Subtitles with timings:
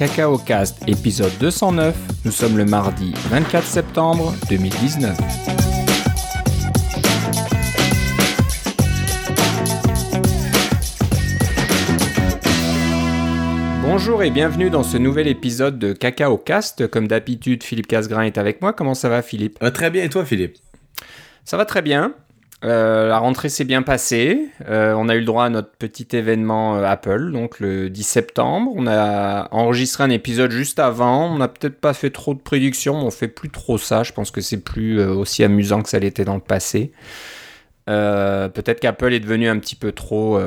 [0.00, 1.94] Cacao Cast épisode 209.
[2.24, 5.14] Nous sommes le mardi 24 septembre 2019.
[13.82, 16.86] Bonjour et bienvenue dans ce nouvel épisode de Cacao Cast.
[16.86, 18.72] Comme d'habitude, Philippe Casgrain est avec moi.
[18.72, 19.58] Comment ça va, Philippe?
[19.62, 20.56] Euh, Très bien, et toi, Philippe?
[21.44, 22.14] Ça va très bien.
[22.62, 24.48] Euh, la rentrée s'est bien passée.
[24.68, 28.02] Euh, on a eu le droit à notre petit événement euh, Apple, donc le 10
[28.02, 28.72] septembre.
[28.76, 31.32] On a enregistré un épisode juste avant.
[31.34, 34.02] On n'a peut-être pas fait trop de prédictions, mais on fait plus trop ça.
[34.02, 36.92] Je pense que c'est plus aussi amusant que ça l'était dans le passé.
[37.86, 40.38] Peut-être qu'Apple est devenu un petit peu trop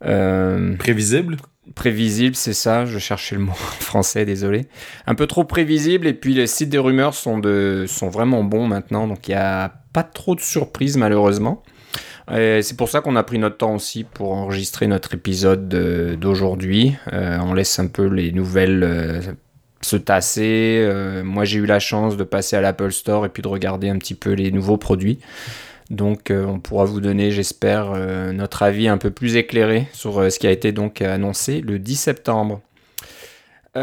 [0.00, 1.36] Prévisible
[1.74, 2.84] prévisible, c'est ça.
[2.84, 4.66] Je cherchais le mot français, désolé.
[5.06, 6.06] Un peu trop prévisible.
[6.06, 9.34] Et puis les sites des rumeurs sont de sont vraiment bons maintenant, donc il y
[9.34, 11.62] a pas trop de surprises malheureusement.
[12.30, 16.94] C'est pour ça qu'on a pris notre temps aussi pour enregistrer notre épisode de- d'aujourd'hui.
[17.14, 19.22] Euh, on laisse un peu les nouvelles euh,
[19.80, 20.82] se tasser.
[20.84, 23.88] Euh, moi, j'ai eu la chance de passer à l'Apple Store et puis de regarder
[23.88, 25.20] un petit peu les nouveaux produits.
[25.90, 30.18] Donc, euh, on pourra vous donner, j'espère, euh, notre avis un peu plus éclairé sur
[30.18, 32.60] euh, ce qui a été donc annoncé le 10 septembre.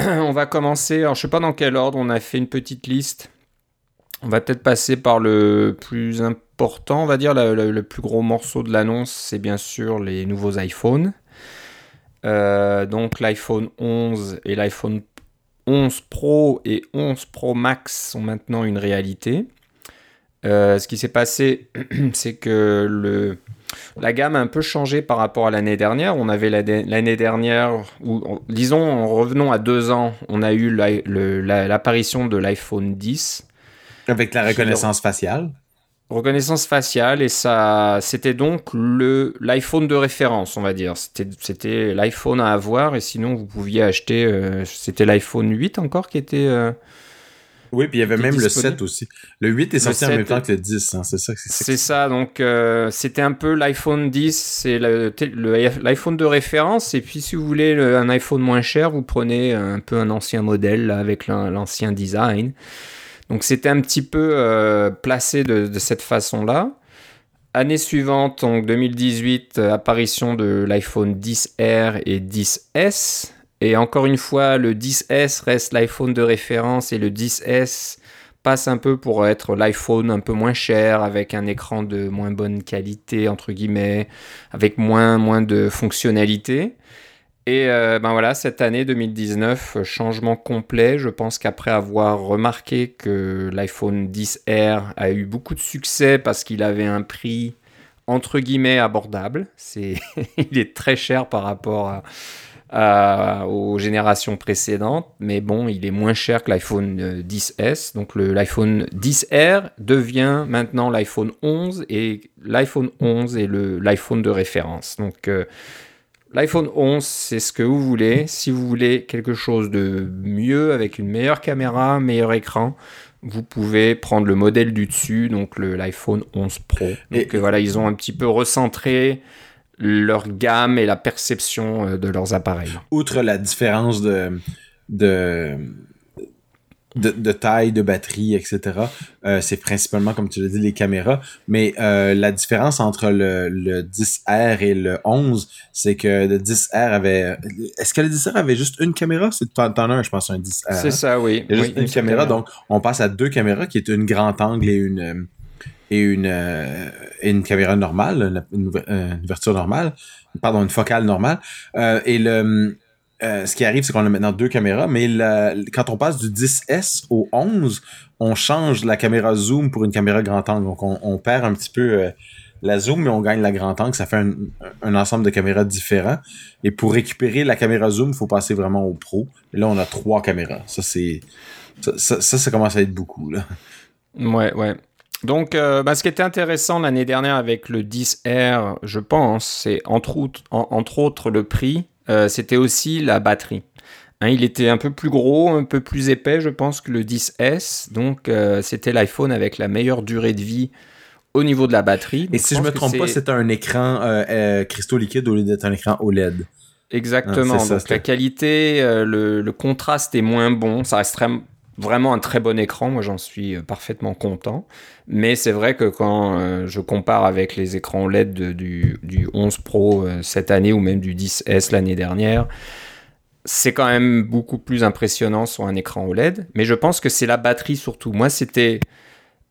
[0.00, 1.00] On va commencer.
[1.00, 1.98] Alors, je sais pas dans quel ordre.
[1.98, 3.30] On a fait une petite liste.
[4.22, 8.62] On va peut-être passer par le plus important, on va dire, le, plus gros morceau
[8.62, 11.12] de l'annonce, c'est bien sûr les nouveaux iPhones.
[12.22, 15.02] Donc l'iPhone 11 et l'iPhone
[15.66, 19.46] 11 Pro et 11 Pro Max sont maintenant une réalité.
[20.44, 21.68] Euh, ce qui s'est passé,
[22.12, 23.38] c'est que le,
[24.00, 26.16] la gamme a un peu changé par rapport à l'année dernière.
[26.16, 31.66] On avait l'année dernière, ou disons, en revenant à deux ans, on a eu la-
[31.68, 33.46] l'apparition de l'iPhone 10.
[34.06, 35.50] avec la reconnaissance faciale.
[36.10, 40.98] Reconnaissance faciale et ça, c'était donc le l'iPhone de référence, on va dire.
[40.98, 44.26] C'était c'était l'iPhone à avoir et sinon vous pouviez acheter.
[44.26, 46.46] euh, c'était l'iPhone 8 encore qui était.
[46.46, 46.72] euh,
[47.74, 49.08] Oui, puis il y avait même le 7 aussi.
[49.40, 51.76] Le 8 est sorti en 7, même temps que le 10, hein, c'est ça c'est.
[51.76, 56.94] Ça, donc euh, c'était un peu l'iPhone 10, c'est l'iPhone de référence.
[56.94, 60.10] Et puis si vous voulez le- un iPhone moins cher, vous prenez un peu un
[60.10, 62.52] ancien modèle là, avec l'an- l'ancien design.
[63.30, 66.70] Donc c'était un petit peu euh, placé de, de cette façon-là.
[67.56, 73.30] Année suivante, donc 2018, euh, apparition de l'iPhone 10R et 10S.
[73.64, 77.96] Et encore une fois, le 10S reste l'iPhone de référence et le 10S
[78.42, 82.30] passe un peu pour être l'iPhone un peu moins cher, avec un écran de moins
[82.30, 84.08] bonne qualité, entre guillemets,
[84.52, 86.74] avec moins, moins de fonctionnalités.
[87.46, 90.98] Et euh, ben voilà, cette année 2019, euh, changement complet.
[90.98, 96.62] Je pense qu'après avoir remarqué que l'iPhone 10R a eu beaucoup de succès parce qu'il
[96.62, 97.54] avait un prix
[98.06, 99.94] entre guillemets abordable, c'est
[100.36, 102.02] il est très cher par rapport à,
[102.76, 107.94] à- aux générations précédentes, mais bon, il est moins cher que l'iPhone euh, 10S.
[107.94, 114.96] Donc le- l'iPhone 10R devient maintenant l'iPhone 11 et l'iPhone 11 est l'iPhone de référence.
[114.98, 115.44] Donc euh,
[116.34, 118.24] L'iPhone 11, c'est ce que vous voulez.
[118.26, 122.76] Si vous voulez quelque chose de mieux, avec une meilleure caméra, meilleur écran,
[123.22, 126.86] vous pouvez prendre le modèle du dessus, donc l'iPhone 11 Pro.
[126.88, 129.22] Donc Et- euh, voilà, ils ont un petit peu recentré
[129.78, 132.72] leur gamme et la perception euh, de leurs appareils.
[132.90, 134.40] Outre la différence de,
[134.88, 135.56] de,
[136.96, 138.60] de, de taille, de batterie, etc.,
[139.24, 141.20] euh, c'est principalement, comme tu l'as dit, les caméras.
[141.48, 146.92] Mais euh, la différence entre le, le 10R et le 11, c'est que le 10R
[146.92, 147.36] avait...
[147.78, 149.30] Est-ce que le 10R avait juste une caméra?
[149.32, 150.62] C'est T'en as un, je pense, un 10R.
[150.70, 150.90] C'est hein?
[150.90, 151.44] ça, oui.
[151.48, 153.88] Il y a juste Oui, une caméra, donc on passe à deux caméras qui est
[153.88, 155.14] une grand angle et une euh,
[156.00, 156.90] une euh,
[157.22, 159.92] une caméra normale, une, ouver- une ouverture normale,
[160.40, 161.38] pardon, une focale normale.
[161.76, 162.76] Euh, et le
[163.22, 165.08] euh, ce qui arrive, c'est qu'on a maintenant deux caméras, mais
[165.72, 167.80] quand on passe du 10S au 11,
[168.20, 170.66] on change la caméra zoom pour une caméra grand angle.
[170.66, 172.12] Donc on, perd un petit peu
[172.60, 173.94] la zoom, mais on gagne la grand angle.
[173.94, 174.24] Ça fait
[174.82, 176.18] un, ensemble de caméras différents.
[176.64, 179.28] Et pour récupérer la caméra zoom, il faut passer vraiment au pro.
[179.54, 180.62] Et là, on a trois caméras.
[180.66, 181.20] Ça, c'est
[181.80, 183.30] ça, ça, ça, ça commence à être beaucoup.
[183.30, 183.46] Là.
[184.18, 184.74] Ouais, ouais.
[185.24, 189.80] Donc, euh, bah, ce qui était intéressant l'année dernière avec le 10R, je pense, c'est
[189.86, 193.62] entre autres, en- entre autres le prix, euh, c'était aussi la batterie.
[194.20, 197.02] Hein, il était un peu plus gros, un peu plus épais, je pense, que le
[197.04, 197.88] 10S.
[197.92, 200.70] Donc, euh, c'était l'iPhone avec la meilleure durée de vie
[201.32, 202.28] au niveau de la batterie.
[202.32, 204.24] Et si je pense me trompe pas, c'était un écran
[204.68, 206.46] cristaux liquides au lieu d'être un écran OLED.
[206.90, 207.54] Exactement.
[207.54, 210.84] Ah, ça, Donc la qualité, le, le contraste est moins bon.
[210.84, 211.18] Ça reste
[211.76, 212.90] vraiment un très bon écran.
[212.90, 214.64] Moi, j'en suis parfaitement content.
[215.06, 219.28] Mais c'est vrai que quand euh, je compare avec les écrans LED de- du, du
[219.34, 222.48] 11 Pro euh, cette année ou même du 10S l'année dernière,
[223.44, 226.48] c'est quand même beaucoup plus impressionnant sur un écran OLED.
[226.54, 228.12] Mais je pense que c'est la batterie surtout.
[228.12, 228.80] Moi, c'était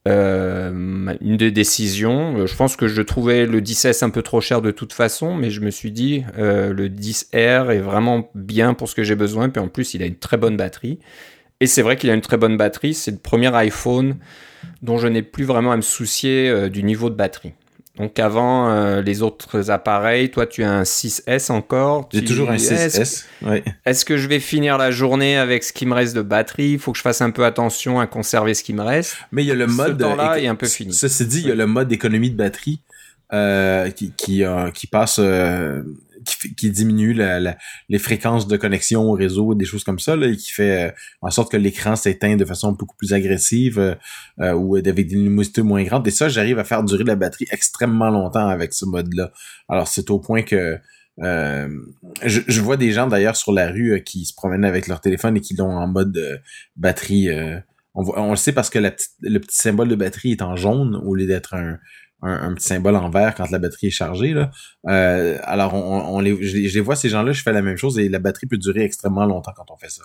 [0.07, 2.45] euh, une des décisions.
[2.47, 5.51] Je pense que je trouvais le 10S un peu trop cher de toute façon, mais
[5.51, 9.49] je me suis dit le 10R est vraiment bien pour ce que j'ai besoin.
[9.49, 10.99] Puis en plus, il a une très bonne batterie.
[11.63, 12.93] Et c'est vrai qu'il a une très bonne batterie.
[12.93, 14.17] C'est le premier iPhone
[14.81, 17.53] dont je n'ai plus vraiment à me soucier du niveau de batterie.
[17.97, 22.09] Donc avant euh, les autres appareils, toi tu as un 6S encore.
[22.11, 23.25] J'ai toujours un 6S.
[23.85, 26.71] Est-ce que je vais finir la journée avec ce qui me reste de batterie?
[26.71, 29.17] Il faut que je fasse un peu attention à conserver ce qui me reste.
[29.31, 30.01] Mais il y a le mode.
[30.01, 30.91] Là est un peu fini.
[30.91, 32.81] Ceci dit, il y a le mode économie de batterie
[33.31, 35.19] euh, qui qui, euh, qui passe
[36.23, 37.13] qui, diminue
[37.89, 40.91] les fréquences de connexion au réseau, des choses comme ça, là, et qui fait euh,
[41.21, 43.95] en sorte que l'écran s'éteint de façon beaucoup plus agressive euh,
[44.39, 46.07] euh, ou avec des luminosités moins grandes.
[46.07, 49.31] Et ça, j'arrive à faire durer la batterie extrêmement longtemps avec ce mode-là.
[49.69, 50.79] Alors, c'est au point que
[51.19, 55.41] je, vois des gens d'ailleurs sur la rue qui se promènent avec leur téléphone et
[55.41, 56.41] qui l'ont en mode
[56.75, 57.29] batterie.
[57.93, 58.91] On, on, le sait parce que la
[59.21, 61.77] le petit symbole de batterie est en jaune au lieu d'être un,
[62.23, 64.33] un, petit symbole en vert quand la batterie est chargée.
[64.33, 64.51] Là.
[64.87, 68.09] Euh, alors, on, les, je, les vois, ces gens-là, je fais la même chose et
[68.09, 70.03] la batterie peut durer extrêmement longtemps quand on fait ça.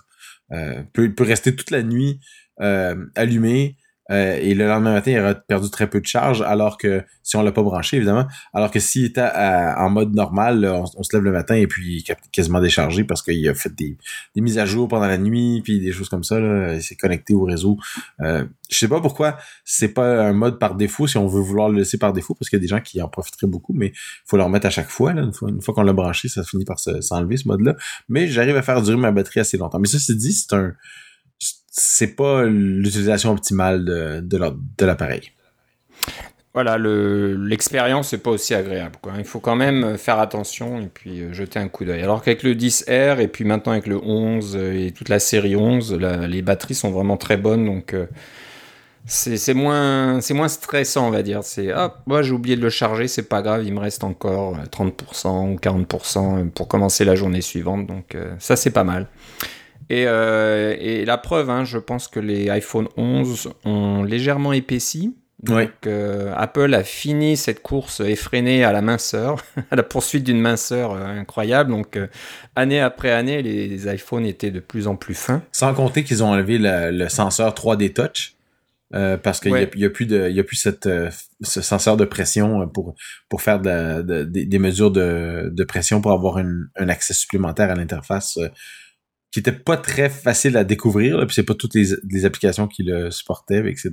[0.51, 2.19] Euh, peut, peut rester toute la nuit
[2.61, 3.77] euh, allumée.
[4.11, 7.35] Euh, et le lendemain matin, il aura perdu très peu de charge, alors que si
[7.35, 11.23] on l'a pas branché, évidemment, alors que s'il était en mode normal, on, se lève
[11.23, 13.97] le matin et puis il est quasiment déchargé parce qu'il a fait des,
[14.35, 17.33] mises à jour pendant la nuit, puis des choses comme ça, là, il s'est connecté
[17.33, 17.77] au réseau.
[18.21, 21.69] Euh, je sais pas pourquoi c'est pas un mode par défaut si on veut vouloir
[21.69, 23.87] le laisser par défaut, parce qu'il y a des gens qui en profiteraient beaucoup, mais
[23.87, 25.13] il faut le remettre à chaque fois.
[25.13, 27.75] Là, une fois, fois qu'on l'a branché, ça finit par s'enlever ce mode-là.
[28.07, 29.79] Mais j'arrive à faire durer ma batterie assez longtemps.
[29.79, 30.73] Mais ça, c'est dit, c'est un
[31.71, 35.31] c'est pas l'utilisation optimale de, de l'appareil.
[36.55, 38.95] Voilà, l'expérience n'est pas aussi agréable.
[39.01, 39.13] Quoi.
[39.19, 42.01] Il faut quand même faire attention et puis euh, jeter un coup d'œil.
[42.01, 45.93] Alors qu'avec le 10R et puis maintenant avec le 11 et toute la série 11,
[46.27, 47.65] les batteries sont vraiment très bonnes.
[47.65, 48.07] Donc euh,
[49.05, 51.43] c'est moins, moins stressant, on va dire.
[51.43, 54.57] C'est ah, moi j'ai oublié de le charger, c'est pas grave, il me reste encore
[54.57, 57.85] 30% euh, ou 40% pour commencer la journée suivante.
[57.85, 59.05] Donc ça c'est pas mal.
[59.91, 65.15] Euh, et, la preuve, hein, je pense que les iPhone 11 ont légèrement épaissi.
[65.41, 69.37] Donc euh, Apple a fini cette course effrénée à la minceur,
[69.71, 71.71] à la poursuite d'une minceur euh, incroyable.
[71.71, 71.97] Donc
[72.57, 75.41] année après année, les, iPhones étaient de plus en plus fins.
[75.53, 78.35] Sans compter qu'ils ont enlevé le, senseur 3D Touch.
[78.91, 80.89] parce qu'il n'y a, plus de, il y a plus cette,
[81.41, 82.95] ce senseur de pression pour
[83.29, 88.37] pour faire des mesures de, pression pour avoir un accès supplémentaire à l'interface
[89.31, 92.83] qui était pas très facile à découvrir, là, puis c'est pas toutes les, applications qui
[92.83, 93.91] le supportaient, etc.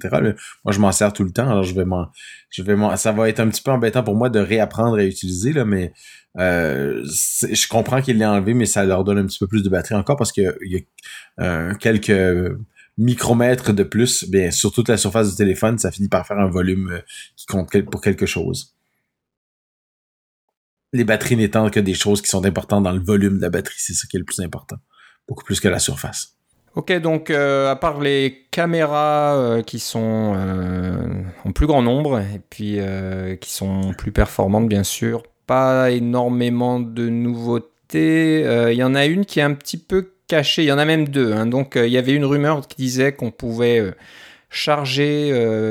[0.64, 2.08] Moi, je m'en sers tout le temps, alors je vais m'en,
[2.50, 5.04] je vais m'en, ça va être un petit peu embêtant pour moi de réapprendre à
[5.04, 5.92] utiliser, là, mais
[6.38, 9.68] euh, je comprends qu'il l'ait enlevé, mais ça leur donne un petit peu plus de
[9.68, 10.80] batterie encore parce qu'il y a,
[11.42, 12.56] euh, quelques
[12.96, 16.48] micromètres de plus, bien sur toute la surface du téléphone, ça finit par faire un
[16.48, 17.00] volume euh,
[17.36, 18.74] qui compte pour quelque chose.
[20.94, 23.76] Les batteries n'étant que des choses qui sont importantes dans le volume de la batterie,
[23.78, 24.78] c'est ça qui est le plus important
[25.28, 26.36] beaucoup plus que la surface.
[26.76, 32.20] Ok, donc euh, à part les caméras euh, qui sont euh, en plus grand nombre
[32.20, 32.78] et puis
[33.40, 38.40] qui sont plus performantes bien sûr, pas énormément de nouveautés.
[38.70, 40.84] Il y en a une qui est un petit peu cachée, il y en a
[40.84, 41.32] même deux.
[41.32, 41.46] Hein.
[41.46, 43.94] donc il y avait une rumeur qui disait qu'on pouvait
[44.50, 45.30] charger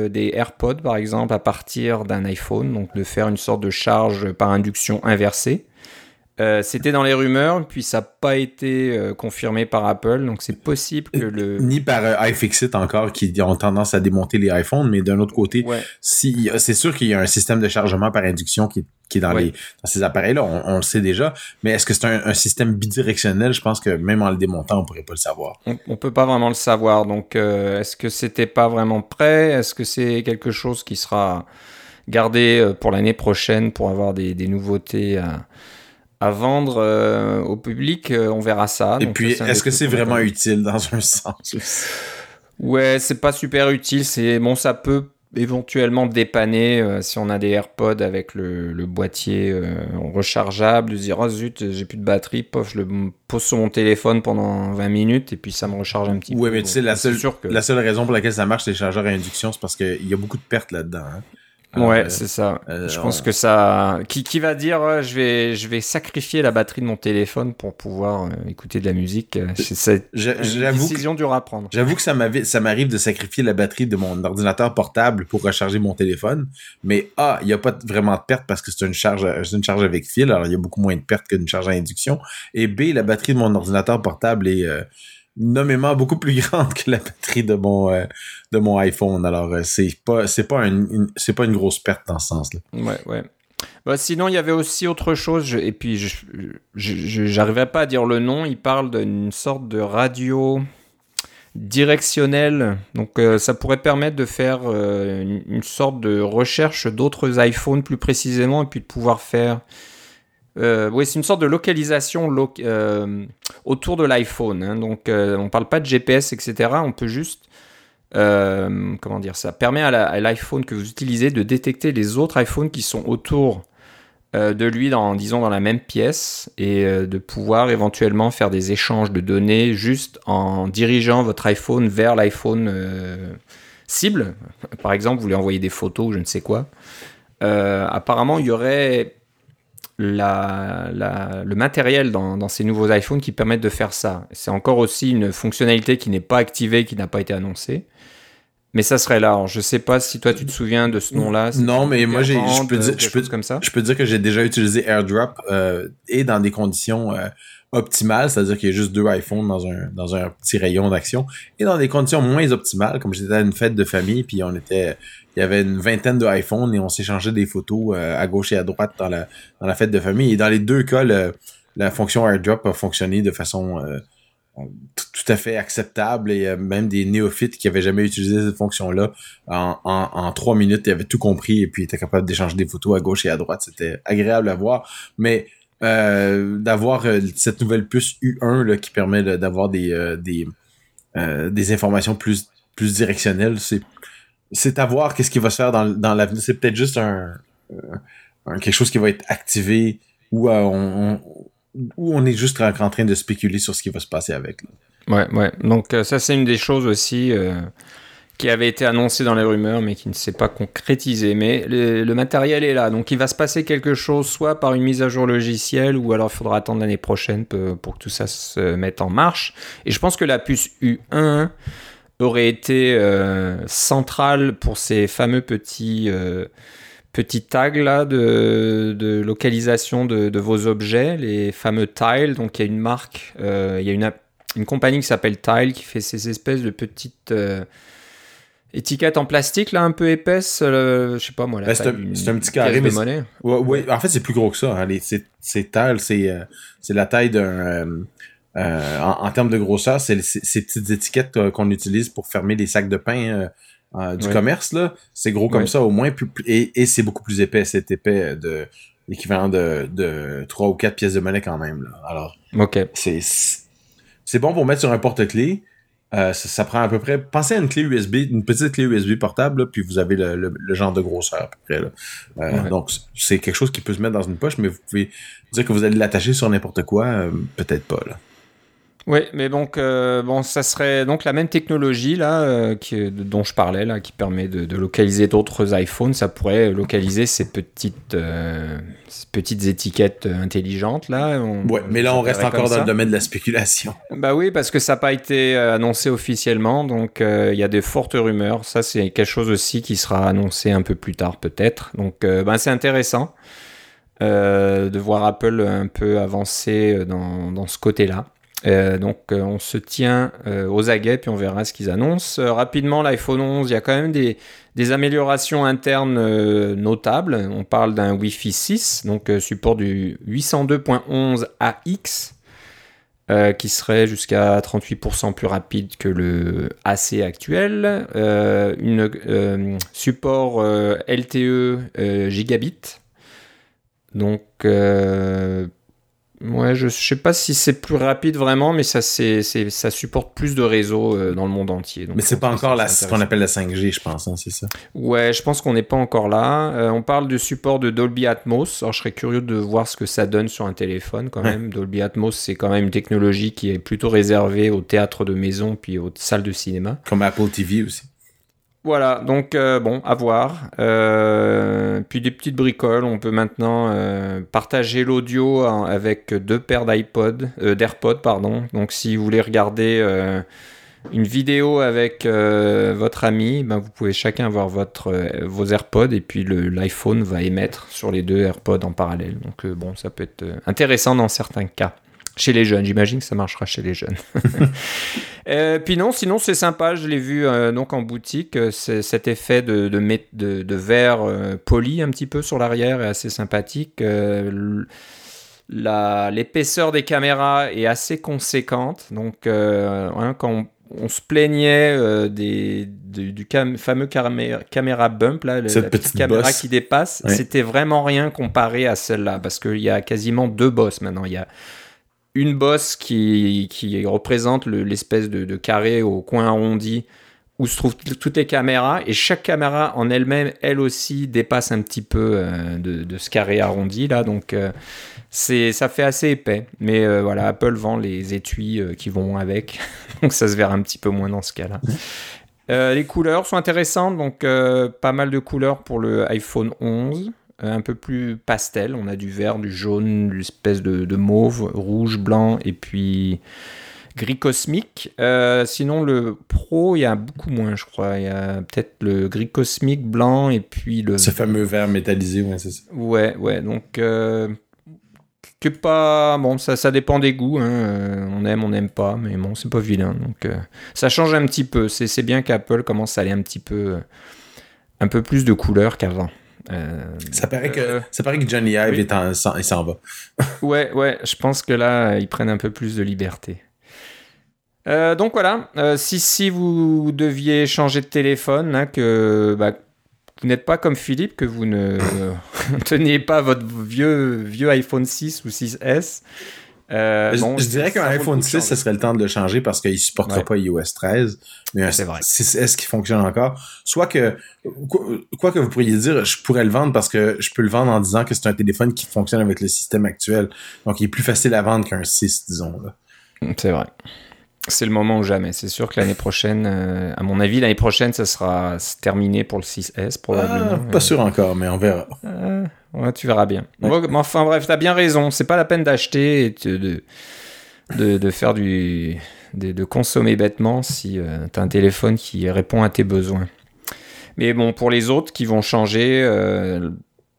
[0.09, 4.31] des AirPods par exemple à partir d'un iPhone, donc de faire une sorte de charge
[4.31, 5.65] par induction inversée.
[6.41, 10.41] Euh, c'était dans les rumeurs, puis ça n'a pas été euh, confirmé par Apple, donc
[10.41, 11.59] c'est possible que le...
[11.59, 15.33] Ni par euh, iFixit encore, qui ont tendance à démonter les iPhones, mais d'un autre
[15.33, 15.65] côté,
[16.01, 19.21] si, c'est sûr qu'il y a un système de chargement par induction qui, qui est
[19.21, 22.75] dans, les, dans ces appareils-là, on, le sait déjà, mais est-ce que c'est un, système
[22.75, 23.53] bidirectionnel?
[23.53, 25.61] Je pense que même en le démontant, on pourrait pas le savoir.
[25.65, 29.51] On, on peut pas vraiment le savoir, donc est-ce que c'était pas vraiment prêt?
[29.51, 31.45] Est-ce que c'est quelque chose qui sera
[32.09, 35.45] gardé pour l'année prochaine pour avoir des, des nouveautés à
[36.19, 38.97] à vendre euh, au public, euh, on verra ça.
[39.01, 41.55] Et puis, est-ce que c'est vraiment utile dans un sens?
[42.59, 44.05] Ouais, c'est pas super utile.
[44.05, 45.05] C'est bon, ça peut
[45.35, 49.53] éventuellement dépanner euh, si on a des AirPods avec le, boîtier
[50.13, 52.87] rechargeable, de dire oh zut, j'ai plus de batterie, pof, je le
[53.27, 56.39] pose sur mon téléphone pendant 20 minutes et puis ça me recharge un petit peu.
[56.39, 59.05] Ouais, mais tu sais, la, seule, la seule raison pour laquelle ça marche, les chargeurs
[59.05, 60.99] à induction, c'est parce qu'il y a beaucoup de pertes là-dedans.
[60.99, 61.21] Hein.
[61.77, 62.61] Ouais, c'est ça.
[62.67, 63.99] je pense que ça.
[64.07, 67.75] Qui, qui va dire je vais je vais sacrifier la batterie de mon téléphone pour
[67.75, 69.39] pouvoir écouter de la musique.
[69.55, 71.69] C'est une décision dure à prendre.
[71.71, 75.79] J'avoue que ça ça m'arrive de sacrifier la batterie de mon ordinateur portable pour recharger
[75.79, 76.47] mon téléphone.
[76.83, 79.63] Mais A, il n'y a pas vraiment de perte parce que c'est une charge, une
[79.63, 80.31] charge avec fil.
[80.31, 82.19] Alors, il y a beaucoup moins de perte qu'une charge à induction.
[82.53, 84.83] Et B, la batterie de mon ordinateur portable est euh,
[85.37, 88.05] nommément beaucoup plus grande que la batterie de mon, euh,
[88.51, 89.25] de mon iPhone.
[89.25, 92.59] Alors, euh, c'est pas, c'est pas une, c'est pas une grosse perte dans ce sens-là.
[92.73, 93.23] Ouais, ouais.
[93.85, 95.97] Bah, sinon, il y avait aussi autre chose, et puis
[96.75, 98.45] je n'arrivais pas à dire le nom.
[98.45, 100.61] Il parle d'une sorte de radio
[101.55, 102.77] directionnel.
[102.93, 107.97] Donc euh, ça pourrait permettre de faire euh, une, sorte de recherche d'autres iPhones plus
[107.97, 109.61] précisément et puis de pouvoir faire...
[110.57, 112.29] Euh, oui, c'est une sorte de localisation
[113.65, 114.63] autour de l'iPhone.
[114.63, 114.75] Hein.
[114.75, 116.69] Donc on ne parle pas de GPS, etc.
[116.83, 117.45] On peut juste...
[118.11, 122.81] comment dire ça permet à l'iPhone que vous utilisez de détecter les autres iPhones qui
[122.81, 123.63] sont autour
[124.35, 128.73] euh, de lui disons, dans la même pièce et euh, de pouvoir éventuellement faire des
[128.73, 133.33] échanges de données juste en dirigeant votre iPhone vers l'iPhone euh,
[133.87, 134.35] cible.
[134.81, 136.65] Par exemple, vous lui envoyez des photos je ne sais quoi.
[137.39, 139.14] apparemment, il y aurait
[139.97, 144.27] le matériel dans, dans, ces nouveaux iPhones qui permettent de faire ça.
[144.31, 147.85] C'est encore aussi une fonctionnalité qui n'est pas activée, qui n'a pas été annoncée.
[148.75, 149.45] Mais ça serait là.
[149.47, 151.51] Je sais pas si toi tu te souviens de ce nom-là.
[151.57, 153.59] Non, mais moi j'ai, je peux dire, je peux, comme ça.
[153.63, 157.29] Je peux dire que j'ai déjà utilisé AirDrop euh, et dans des conditions euh,
[157.71, 161.25] optimales, c'est-à-dire qu'il y a juste deux iPhones dans un dans un petit rayon d'action,
[161.57, 164.53] et dans des conditions moins optimales, comme j'étais à une fête de famille, puis on
[164.53, 164.97] était,
[165.35, 168.51] il y avait une vingtaine de iPhones et on s'échangeait des photos euh, à gauche
[168.51, 169.27] et à droite dans la
[169.59, 170.33] dans la fête de famille.
[170.33, 173.99] Et dans les deux cas, la fonction AirDrop a fonctionné de façon euh,
[174.95, 179.11] tout à fait acceptable et euh, même des néophytes qui avaient jamais utilisé cette fonction-là
[179.47, 182.97] en, en, trois minutes ils avaient tout compris et puis étaient capables d'échanger des photos
[182.97, 185.47] à gauche et à droite c'était agréable à voir mais
[185.83, 190.47] euh, d'avoir euh, cette nouvelle puce U1 là, qui permet d'avoir des des
[191.15, 193.81] des informations plus plus directionnelles c'est
[194.55, 197.33] c'est à voir qu'est-ce qui va se faire dans, dans l'avenir c'est peut-être juste un,
[198.61, 199.99] quelque chose qui va être activé
[200.31, 201.19] ou on,
[201.97, 204.61] où on est juste en, train de spéculer sur ce qui va se passer avec.
[205.07, 205.51] Ouais, ouais.
[205.63, 207.61] Donc euh, ça, c'est une des choses aussi euh,
[208.37, 211.35] qui avait été annoncée dans les rumeurs, mais qui ne s'est pas concrétisée.
[211.35, 214.83] Mais le, matériel est là, donc il va se passer quelque chose, soit par une
[214.83, 218.25] mise à jour logicielle, ou alors il faudra attendre l'année prochaine pour que tout ça
[218.27, 219.53] se mette en marche.
[219.85, 221.49] Et je pense que la puce U1
[222.19, 226.09] aurait été euh, centrale pour ces fameux petits
[227.15, 232.35] petit tag là de, localisation de, vos objets, les fameux tiles.
[232.35, 234.11] Donc il y a une marque, euh, il y a une,
[234.55, 237.63] une compagnie qui s'appelle Tile qui fait ces espèces de petites euh,
[238.73, 240.59] étiquettes en plastique là un peu épaisses.
[240.61, 241.61] Euh, je sais pas moi.
[241.73, 241.93] c'est un,
[242.37, 242.81] petit carré.
[242.81, 243.23] Mais.
[243.43, 244.77] Ouais, en fait c'est plus gros que ça.
[244.77, 244.87] Hein.
[244.99, 248.03] ces, tiles c'est la taille d'un
[248.55, 252.97] en, termes de grosseur, c'est ces petites étiquettes qu'on utilise pour fermer les sacs de
[252.97, 253.49] pain
[253.97, 254.93] euh, du commerce, là.
[255.13, 256.11] C'est gros comme ça, au moins.
[256.45, 257.63] et, et c'est beaucoup plus épais.
[257.65, 258.67] C'est épais de
[259.07, 261.83] l'équivalent de, de 3 ou 4 pièces de monnaie quand même.
[261.83, 261.89] Là.
[262.07, 262.37] Alors,
[262.93, 263.19] c'est
[264.27, 265.63] c'est bon pour mettre sur un porte-clés.
[266.13, 267.21] Euh, ça, prend à peu près.
[267.21, 270.73] Pensez à une clé USB, une petite clé USB portable, puis vous avez le, le,
[270.73, 271.81] genre de grosseur à peu près.
[271.81, 271.91] Là.
[272.39, 275.09] Euh, donc, c'est quelque chose qui peut se mettre dans une poche, mais vous pouvez
[275.51, 277.99] dire que vous allez l'attacher sur n'importe quoi, peut-être pas.
[278.07, 278.17] Là.
[279.07, 283.43] Oui, mais donc euh, bon, ça serait donc la même technologie là euh, qui, dont
[283.43, 286.15] je parlais là, qui permet de, localiser d'autres iPhones.
[286.15, 288.79] Ça pourrait localiser ces petites euh,
[289.31, 291.39] petites étiquettes intelligentes là.
[291.39, 293.93] ouais, mais là on reste encore dans le domaine de la spéculation.
[294.15, 297.81] Bah oui, parce que ça n'a pas été annoncé officiellement, donc il y a des
[297.81, 298.65] fortes rumeurs.
[298.65, 301.91] Ça c'est quelque chose aussi qui sera annoncé un peu plus tard peut-être.
[301.95, 303.35] Donc ben, c'est intéressant.
[304.21, 308.25] de voir Apple un peu avancer dans, dans ce côté-là.
[308.65, 312.41] Euh, donc euh, on se tient euh, aux aguets puis on verra ce qu'ils annoncent.
[312.41, 314.37] rapidement, l'iPhone 11, il y a quand même des,
[314.91, 317.35] améliorations internes notables.
[317.51, 322.35] On parle d'un Wi-Fi 6, donc support du 802.11 AX.
[323.57, 330.61] qui serait jusqu'à 38% plus rapide que le AC actuel, une support
[331.07, 332.99] LTE gigabit,
[334.13, 334.41] donc
[336.41, 340.53] Ouais, je sais pas si c'est plus rapide vraiment, mais ça, c'est, ça supporte plus
[340.53, 342.07] de réseaux euh, dans le monde entier.
[342.13, 344.67] mais c'est pas encore la, ce qu'on appelle la 5G, je pense, hein, c'est ça?
[344.93, 346.71] Ouais, je pense qu'on n'est pas encore là.
[346.73, 348.83] Euh, on parle du support de Dolby Atmos.
[348.83, 351.71] Alors, je serais curieux de voir ce que ça donne sur un téléphone quand même.
[351.71, 355.77] Dolby Atmos, c'est quand même une technologie qui est plutôt réservée au théâtre de maison
[355.79, 356.99] puis aux salles de cinéma.
[357.07, 358.03] Comme Apple TV aussi.
[358.85, 360.69] Voilà, donc euh, bon, à voir.
[360.77, 367.49] Euh, puis des petites bricoles, on peut maintenant euh, partager l'audio avec deux paires d'iPod,
[367.59, 368.67] d'AirPod, pardon.
[368.73, 370.05] Donc si vous voulez regarder
[371.11, 375.11] une vidéo avec votre ami, ben, vous pouvez chacun avoir votre,
[375.43, 379.39] vos AirPods et puis l'iPhone va émettre sur les deux AirPods en parallèle.
[379.39, 381.95] Donc bon, ça peut être intéressant dans certains cas.
[382.37, 384.17] Chez les jeunes, j'imagine que ça marchera chez les jeunes.
[385.47, 389.27] euh, puis non, sinon c'est sympa, je l'ai vu euh, donc en boutique, euh, cet
[389.27, 393.29] effet de, de, de, de verre euh, poli un petit peu sur l'arrière est assez
[393.29, 394.03] sympathique.
[395.69, 400.65] L'épaisseur des caméras est assez conséquente, donc hein, quand on,
[400.99, 403.47] on, se plaignait des, du,
[403.77, 409.39] fameux caméra, bump, là, la petite, caméra qui dépasse, c'était vraiment rien comparé à celle-là,
[409.39, 411.25] parce qu'il y a quasiment deux bosses maintenant.
[411.25, 411.47] Il y a
[412.35, 417.05] une bosse qui, qui représente l'espèce de, carré au coin arrondi
[417.57, 421.81] où se trouvent toutes les caméras et chaque caméra en elle-même, elle aussi, dépasse un
[421.81, 424.73] petit peu euh, de, ce carré arrondi là, donc euh,
[425.29, 426.67] c'est ça fait assez épais.
[426.81, 429.79] Mais euh, voilà, Apple vend les étuis qui vont avec,
[430.21, 431.79] donc ça se verra un petit peu moins dans ce cas-là.
[432.93, 437.31] les couleurs sont intéressantes, donc pas mal de couleurs pour le iPhone 11.
[437.63, 438.95] Euh, un peu plus pastel.
[438.95, 443.39] On a du vert, du jaune, une espèce de, mauve, rouge, blanc et puis
[444.17, 445.13] gris cosmique.
[445.21, 448.17] Euh, sinon, le pro, il y a beaucoup moins, je crois.
[448.19, 451.17] Il y a peut-être le gris cosmique blanc et puis le.
[451.17, 452.81] Ce fameux vert métallisé, ouais, c'est ça.
[452.91, 453.61] Ouais, ouais.
[453.61, 454.49] Donc, euh,
[455.61, 456.37] que pas.
[456.37, 457.59] Bon, ça, ça dépend des goûts.
[457.59, 458.27] Hein.
[458.33, 460.13] On aime, on n'aime pas, mais bon, c'est pas vilain.
[460.13, 460.45] Donc,
[460.93, 461.87] ça change un petit peu.
[461.87, 463.99] C'est bien qu'Apple commence à aller un petit peu.
[464.99, 466.29] un peu plus de couleurs qu'avant.
[466.71, 469.97] Euh, ça, paraît que, euh, ça paraît que Johnny Ive il s'en va.
[470.61, 473.63] ouais, ouais, je pense que là, ils prennent un peu plus de liberté.
[474.87, 479.73] Euh, donc voilà, si, si vous deviez changer de téléphone, hein, que bah,
[480.41, 481.97] vous n'êtes pas comme Philippe, que vous ne
[482.85, 486.21] teniez pas votre vieux, vieux iPhone 6 ou 6S,
[486.91, 489.97] euh, je, dirais qu'un iPhone 6, ce serait le temps de le changer parce qu'il
[489.97, 491.39] supportera pas iOS 13.
[491.73, 493.59] Mais un 6S qui fonctionne encore.
[493.83, 494.37] Soit que,
[495.39, 497.91] quoi que vous pourriez dire, je pourrais le vendre parce que je peux le vendre
[497.91, 500.49] en disant que c'est un téléphone qui fonctionne avec le système actuel.
[500.85, 502.79] Donc, il est plus facile à vendre qu'un 6, disons.
[503.57, 503.85] C'est vrai.
[504.67, 505.53] C'est le moment ou jamais.
[505.53, 509.59] C'est sûr que l'année prochaine, euh, à mon avis, l'année prochaine, ça sera terminé pour
[509.59, 510.79] le 6S, probablement.
[510.87, 512.07] Ah, pas sûr encore, mais on verra.
[512.23, 513.65] Euh, Ouais, tu verras bien.
[514.13, 515.29] enfin bref, t'as bien raison.
[515.29, 517.03] C'est pas la peine d'acheter et de,
[517.97, 519.17] de, de, faire du.
[519.53, 523.47] De, de, consommer bêtement si euh, t'as un téléphone qui répond à tes besoins.
[524.37, 526.89] Mais bon, pour les autres qui vont changer euh,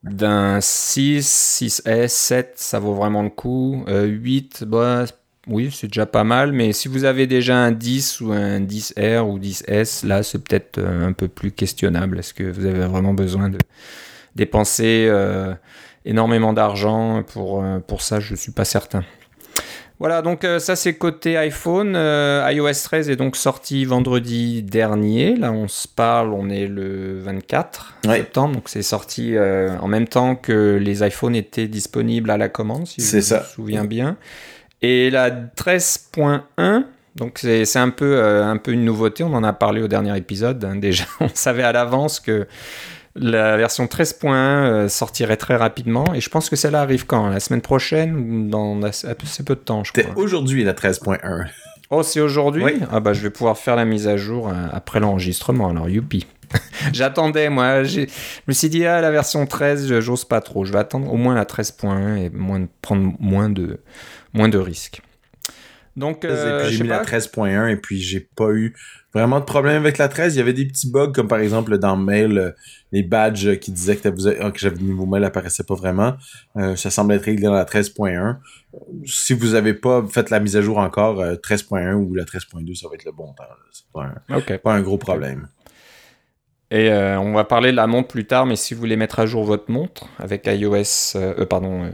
[0.02, 3.84] d'un 6, 6S, 7, ça vaut vraiment le coup.
[3.88, 5.04] 8, euh, bah,
[5.48, 6.52] oui, c'est déjà pas mal.
[6.52, 10.80] Mais si vous avez déjà un 10 ou un 10R ou 10S, là, c'est peut-être
[10.80, 12.18] un peu plus questionnable.
[12.18, 13.58] Est-ce que vous avez vraiment besoin de
[14.36, 15.54] dépenser euh,
[16.04, 19.02] énormément d'argent pour, euh, pour ça, je ne suis pas certain.
[19.98, 21.94] Voilà, donc euh, ça c'est côté iPhone.
[21.96, 25.34] iOS 13 est donc sorti vendredi dernier.
[25.36, 30.36] Là, on se parle, on est le 24 septembre, donc c'est sorti en même temps
[30.36, 34.18] que les iPhones étaient disponibles à la commande, si je me souviens bien.
[34.82, 36.84] Et la 13.1,
[37.16, 40.64] donc c'est un peu, un peu une nouveauté, on en a parlé au dernier épisode.
[40.64, 42.46] Hein, déjà, on savait à l'avance que
[43.18, 47.28] la version 13.1 euh, sortirait très rapidement et je pense que celle-là arrive quand?
[47.28, 49.08] La semaine prochaine ou dans assez,
[49.44, 50.12] peu de temps, je crois.
[50.16, 51.46] aujourd'hui la 13.1.
[51.90, 52.64] Oh, c'est aujourd'hui?
[52.90, 56.26] Ah bah je vais pouvoir faire la mise à jour euh, après l'enregistrement, alors youpi.
[56.92, 57.84] J'attendais, moi.
[57.84, 58.02] Je
[58.46, 60.64] me suis dit, ah, la version 13, j'ose pas trop.
[60.64, 63.80] Je vais attendre au moins la 13.1 et moins, prendre moins de,
[64.36, 65.02] moins de risques.
[65.96, 68.76] Donc, euh, j'ai mis la 13.1 et puis j'ai pas eu
[69.14, 70.34] vraiment de problème avec la 13.
[70.34, 72.50] Il y avait des petits bugs comme par exemple dans Mail, euh,
[72.92, 74.08] les badges qui disaient que,
[74.42, 76.14] ah, que j'avais niveau mail apparaissait pas vraiment.
[76.56, 78.36] Euh, ça semble être réglé dans la 13.1.
[79.06, 82.88] Si vous avez pas fait la mise à jour encore, 13.1 ou la 13.2, ça
[82.88, 83.44] va être le bon temps.
[83.72, 85.48] C'est pas, pas, un gros problème.
[86.70, 89.24] Et on va parler de la montre plus tard, mais si vous voulez mettre à
[89.24, 91.16] jour votre montre avec iOS,
[91.48, 91.90] pardon,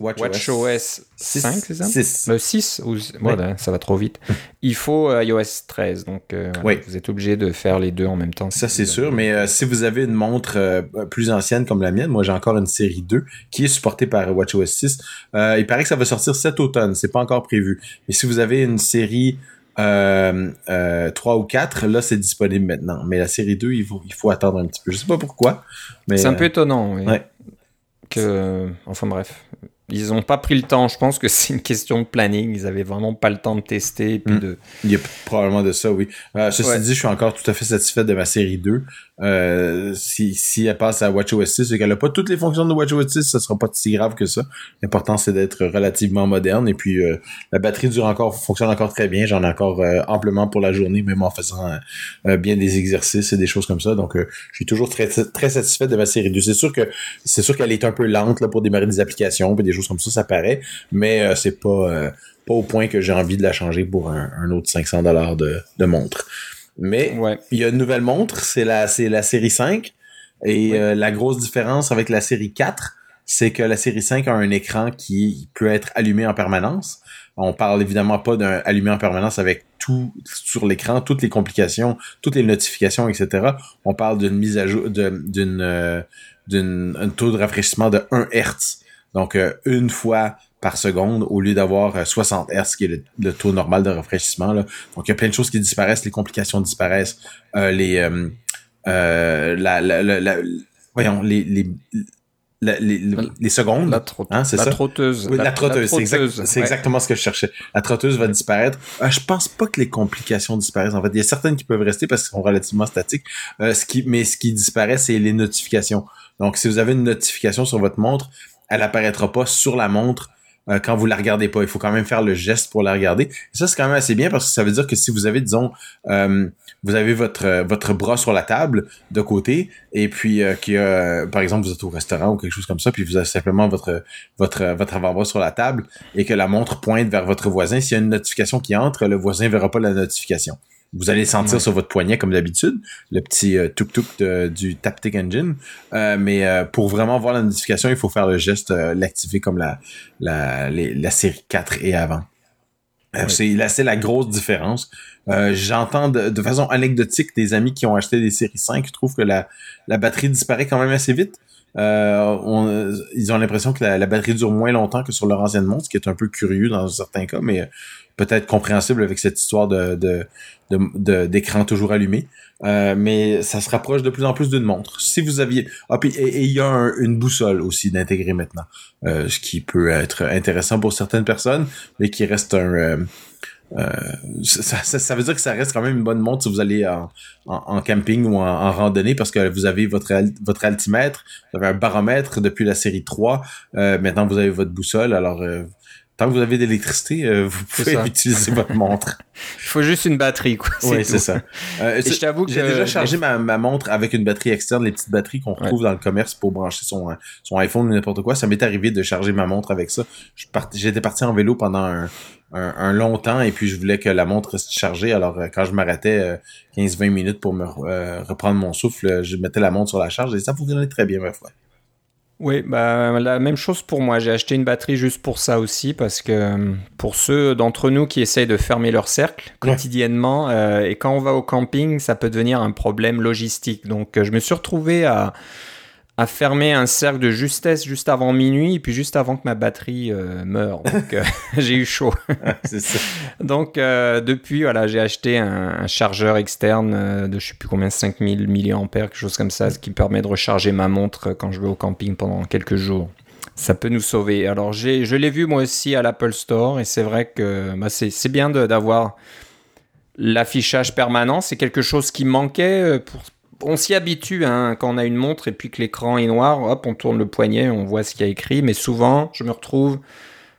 [0.00, 1.84] WatchOS 5, c'est ça?
[1.84, 2.30] 6.
[2.38, 2.96] 6, ou...
[2.98, 4.20] ça va trop vite.
[4.62, 6.52] Il faut euh, iOS 13, donc euh,
[6.86, 8.50] vous êtes obligé de faire les deux en même temps.
[8.50, 12.10] Ça, c'est sûr, mais euh, si vous avez une montre plus ancienne comme la mienne,
[12.10, 14.98] moi j'ai encore une série 2 qui est supportée par WatchOS 6.
[15.34, 17.80] il paraît que ça va sortir cet automne, c'est pas encore prévu.
[18.08, 19.38] Mais si vous avez une série
[19.76, 23.04] 3 ou 4, là c'est disponible maintenant.
[23.06, 24.92] Mais la série 2, il faut, il faut attendre un petit peu.
[24.92, 25.64] Je sais pas pourquoi.
[26.08, 27.04] C'est un peu étonnant, oui.
[28.10, 28.68] Que...
[28.86, 29.44] Enfin bref.
[29.90, 30.88] Ils n'ont pas pris le temps.
[30.88, 32.54] Je pense que c'est une question de planning.
[32.54, 34.18] Ils avaient vraiment pas le temps de tester.
[34.18, 34.38] puis Mm.
[34.40, 34.58] de...
[34.84, 36.08] Il y a probablement de ça, oui.
[36.36, 36.78] Euh, ceci Ouais.
[36.80, 38.82] dit, je suis encore tout à fait satisfait de ma série 2.
[39.20, 42.64] Euh, si, si elle passe à WatchOS 6 et qu'elle n'a pas toutes les fonctions
[42.64, 44.42] de WatchOS 6, ce sera pas si grave que ça.
[44.82, 46.66] L'important, c'est d'être relativement moderne.
[46.68, 47.18] Et puis, euh,
[47.52, 49.26] la batterie dure encore, fonctionne encore très bien.
[49.26, 51.78] J'en ai encore amplement pour la journée, même en faisant
[52.24, 53.94] bien des exercices et des choses comme ça.
[53.94, 56.40] Donc, je suis toujours très, très satisfait de ma série 2.
[56.40, 56.88] C'est sûr que
[57.24, 59.88] c'est sûr qu'elle est un peu lente là, pour démarrer des applications et des choses
[59.88, 60.60] comme ça, ça paraît.
[60.92, 61.68] Mais euh, c'est pas...
[61.90, 62.10] euh,
[62.46, 65.34] pas au point que j'ai envie de la changer pour un, un autre 500 dollars
[65.34, 66.26] de, de montre.
[66.78, 67.38] Mais Ouais.
[67.50, 69.94] il y a une nouvelle montre, c'est la, c'est la série 5.
[70.44, 74.34] Et euh, la grosse différence avec la série 4, c'est que la série 5 a
[74.34, 77.00] un écran qui peut être allumé en permanence.
[77.38, 81.96] On parle évidemment pas d'un allumé en permanence avec tout sur l'écran, toutes les complications,
[82.20, 83.52] toutes les notifications, etc.
[83.86, 85.24] On parle d'une mise à jour, d'une,
[86.46, 88.83] d'une, un taux de rafraîchissement de 1 Hz.
[89.14, 93.04] Donc, euh, une fois par seconde au lieu d'avoir euh, 60 Hz qui est le,
[93.18, 94.52] le taux normal de rafraîchissement.
[94.52, 94.64] Là.
[94.96, 97.18] Donc, il y a plein de choses qui disparaissent, les complications disparaissent,
[97.54, 98.28] euh, les, euh,
[98.88, 100.36] euh, la, la, la, la-
[100.94, 101.70] voyons, les, les,
[102.60, 103.02] la- les,
[103.40, 103.90] les secondes.
[103.90, 104.66] La, tro- Hein, la ça?
[104.70, 105.28] trotteuse.
[105.30, 106.62] Oui, la, trotteuse, c'est exact- trotteuse, c'est ouais.
[106.64, 107.50] exactement ce que je cherchais.
[107.74, 108.78] La trotteuse va disparaître.
[109.02, 110.94] Euh, je pense pas que les complications disparaissent.
[110.94, 113.24] En fait, il y a certaines qui peuvent rester parce qu'elles sont relativement statiques.
[113.60, 116.06] Euh, ce qui, mais ce qui disparaît, c'est les notifications.
[116.40, 118.30] Donc, si vous avez une notification sur votre montre,
[118.68, 120.30] elle apparaîtra pas sur la montre
[120.68, 121.62] euh, quand vous la regardez pas.
[121.62, 123.28] Il faut quand même faire le geste pour la regarder.
[123.52, 125.40] Ça, c'est quand même assez bien parce que ça veut dire que si vous avez,
[125.40, 125.72] disons,
[126.06, 126.48] euh,
[126.84, 131.26] vous avez votre euh, votre bras sur la table de côté et puis euh, euh,
[131.26, 133.68] par exemple, vous êtes au restaurant ou quelque chose comme ça, puis vous avez simplement
[133.68, 134.04] votre
[134.38, 137.80] votre votre avant-bras sur la table et que la montre pointe vers votre voisin.
[137.80, 140.58] S'il y a une notification qui entre, le voisin verra pas la notification.
[140.96, 141.60] Vous allez sentir Ouais.
[141.60, 142.74] sur votre poignet comme d'habitude,
[143.10, 145.56] le petit euh, tuk-tuk de- du Taptic Engine.
[145.92, 149.40] Euh, mais euh, pour vraiment voir la notification, il faut faire le geste, euh, l'activer
[149.40, 149.80] comme la,
[150.20, 152.22] la, les- la série 4 et avant.
[153.16, 153.28] Euh, Ouais.
[153.28, 154.90] C'est là, c'est la grosse différence.
[155.28, 159.14] Euh, J'entends de, de façon anecdotique des amis qui ont acheté des séries 5 trouvent
[159.14, 159.48] que la,
[159.88, 161.36] la batterie disparaît quand même assez vite.
[161.76, 165.64] Euh, on- ils ont l'impression que la, batterie dure moins longtemps que sur leur ancienne
[165.64, 167.66] montre, ce qui est un peu curieux dans certains cas, mais euh,
[168.16, 170.26] peut-être compréhensible avec cette histoire de de-
[170.70, 172.28] de- d'écran toujours allumé.
[172.64, 175.00] Euh, mais ça se rapproche de plus en plus d'une montre.
[175.00, 175.68] Si vous aviez...
[175.90, 178.62] Ah, puis, et il y a un- une boussole aussi d'intégrer maintenant,
[179.04, 181.66] euh, ce qui peut être intéressant pour certaines personnes,
[181.98, 183.04] mais qui reste un...
[183.76, 183.88] euh,
[184.42, 186.60] ça, ça, ça veut dire que ça reste quand même une bonne montre si vous
[186.60, 187.10] allez en,
[187.46, 190.12] en, en camping ou en, en randonnée parce que vous avez votre,
[190.44, 193.42] votre altimètre, vous avez un baromètre depuis la série 3,
[193.76, 195.64] euh, maintenant vous avez votre boussole, alors euh,
[196.16, 199.18] tant que vous avez de l'électricité, euh, vous pouvez utiliser votre montre.
[199.58, 200.70] Il faut juste une batterie, quoi.
[200.84, 201.42] Oui, c'est ça.
[201.80, 204.84] Euh, Et je t'avoue que J'ai déjà chargé ma, ma montre avec une batterie externe,
[204.84, 207.92] les petites batteries qu'on retrouve dans le commerce pour brancher son, euh, son iPhone ou
[207.92, 208.36] n'importe quoi.
[208.36, 210.04] Ça m'est arrivé de charger ma montre avec ça.
[210.72, 212.08] J'étais parti en vélo pendant un,
[212.54, 215.12] un, un long temps et puis je voulais que la montre reste chargée.
[215.12, 216.36] Alors euh, quand je m'arrêtais euh,
[216.76, 220.08] 15-20 minutes pour me euh, reprendre mon souffle, euh, je mettais la montre sur la
[220.08, 221.50] charge et ça fonctionnait très bien ma foi.
[222.40, 224.18] Oui, bah, la même chose pour moi.
[224.18, 228.06] J'ai acheté une batterie juste pour ça aussi, parce que euh, pour ceux d'entre nous
[228.06, 232.16] qui essayent de fermer leur cercle quotidiennement, euh, et quand on va au camping, ça
[232.16, 233.86] peut devenir un problème logistique.
[233.86, 235.32] Donc euh, je me suis retrouvé à,
[236.16, 239.56] à fermer un cercle de justesse juste avant minuit, et puis juste avant que ma
[239.56, 240.82] batterie euh, meure.
[240.82, 241.24] Donc euh,
[241.58, 242.14] j'ai eu chaud.
[242.64, 242.98] ça.
[243.40, 247.90] Donc euh, depuis, voilà, j'ai acheté un, un chargeur externe de je sais plus combien,
[247.90, 251.60] 5000 mAh, quelque chose comme ça, ce qui permet de recharger ma montre quand je
[251.60, 253.10] vais au camping pendant quelques jours.
[253.56, 254.46] Ça peut nous sauver.
[254.46, 257.88] Alors j'ai, je l'ai vu moi aussi à l'Apple Store et c'est vrai que bah,
[257.88, 259.16] c'est, bien d'avoir
[260.16, 261.40] l'affichage permanent.
[261.40, 263.00] C'est quelque chose qui manquait.
[263.00, 263.20] Pour...
[263.62, 266.62] On s'y habitue hein, quand on a une montre et puis que l'écran est noir,
[266.62, 268.62] hop, on tourne le poignet, on voit ce qu'il y a écrit.
[268.62, 270.00] Mais souvent, je me retrouve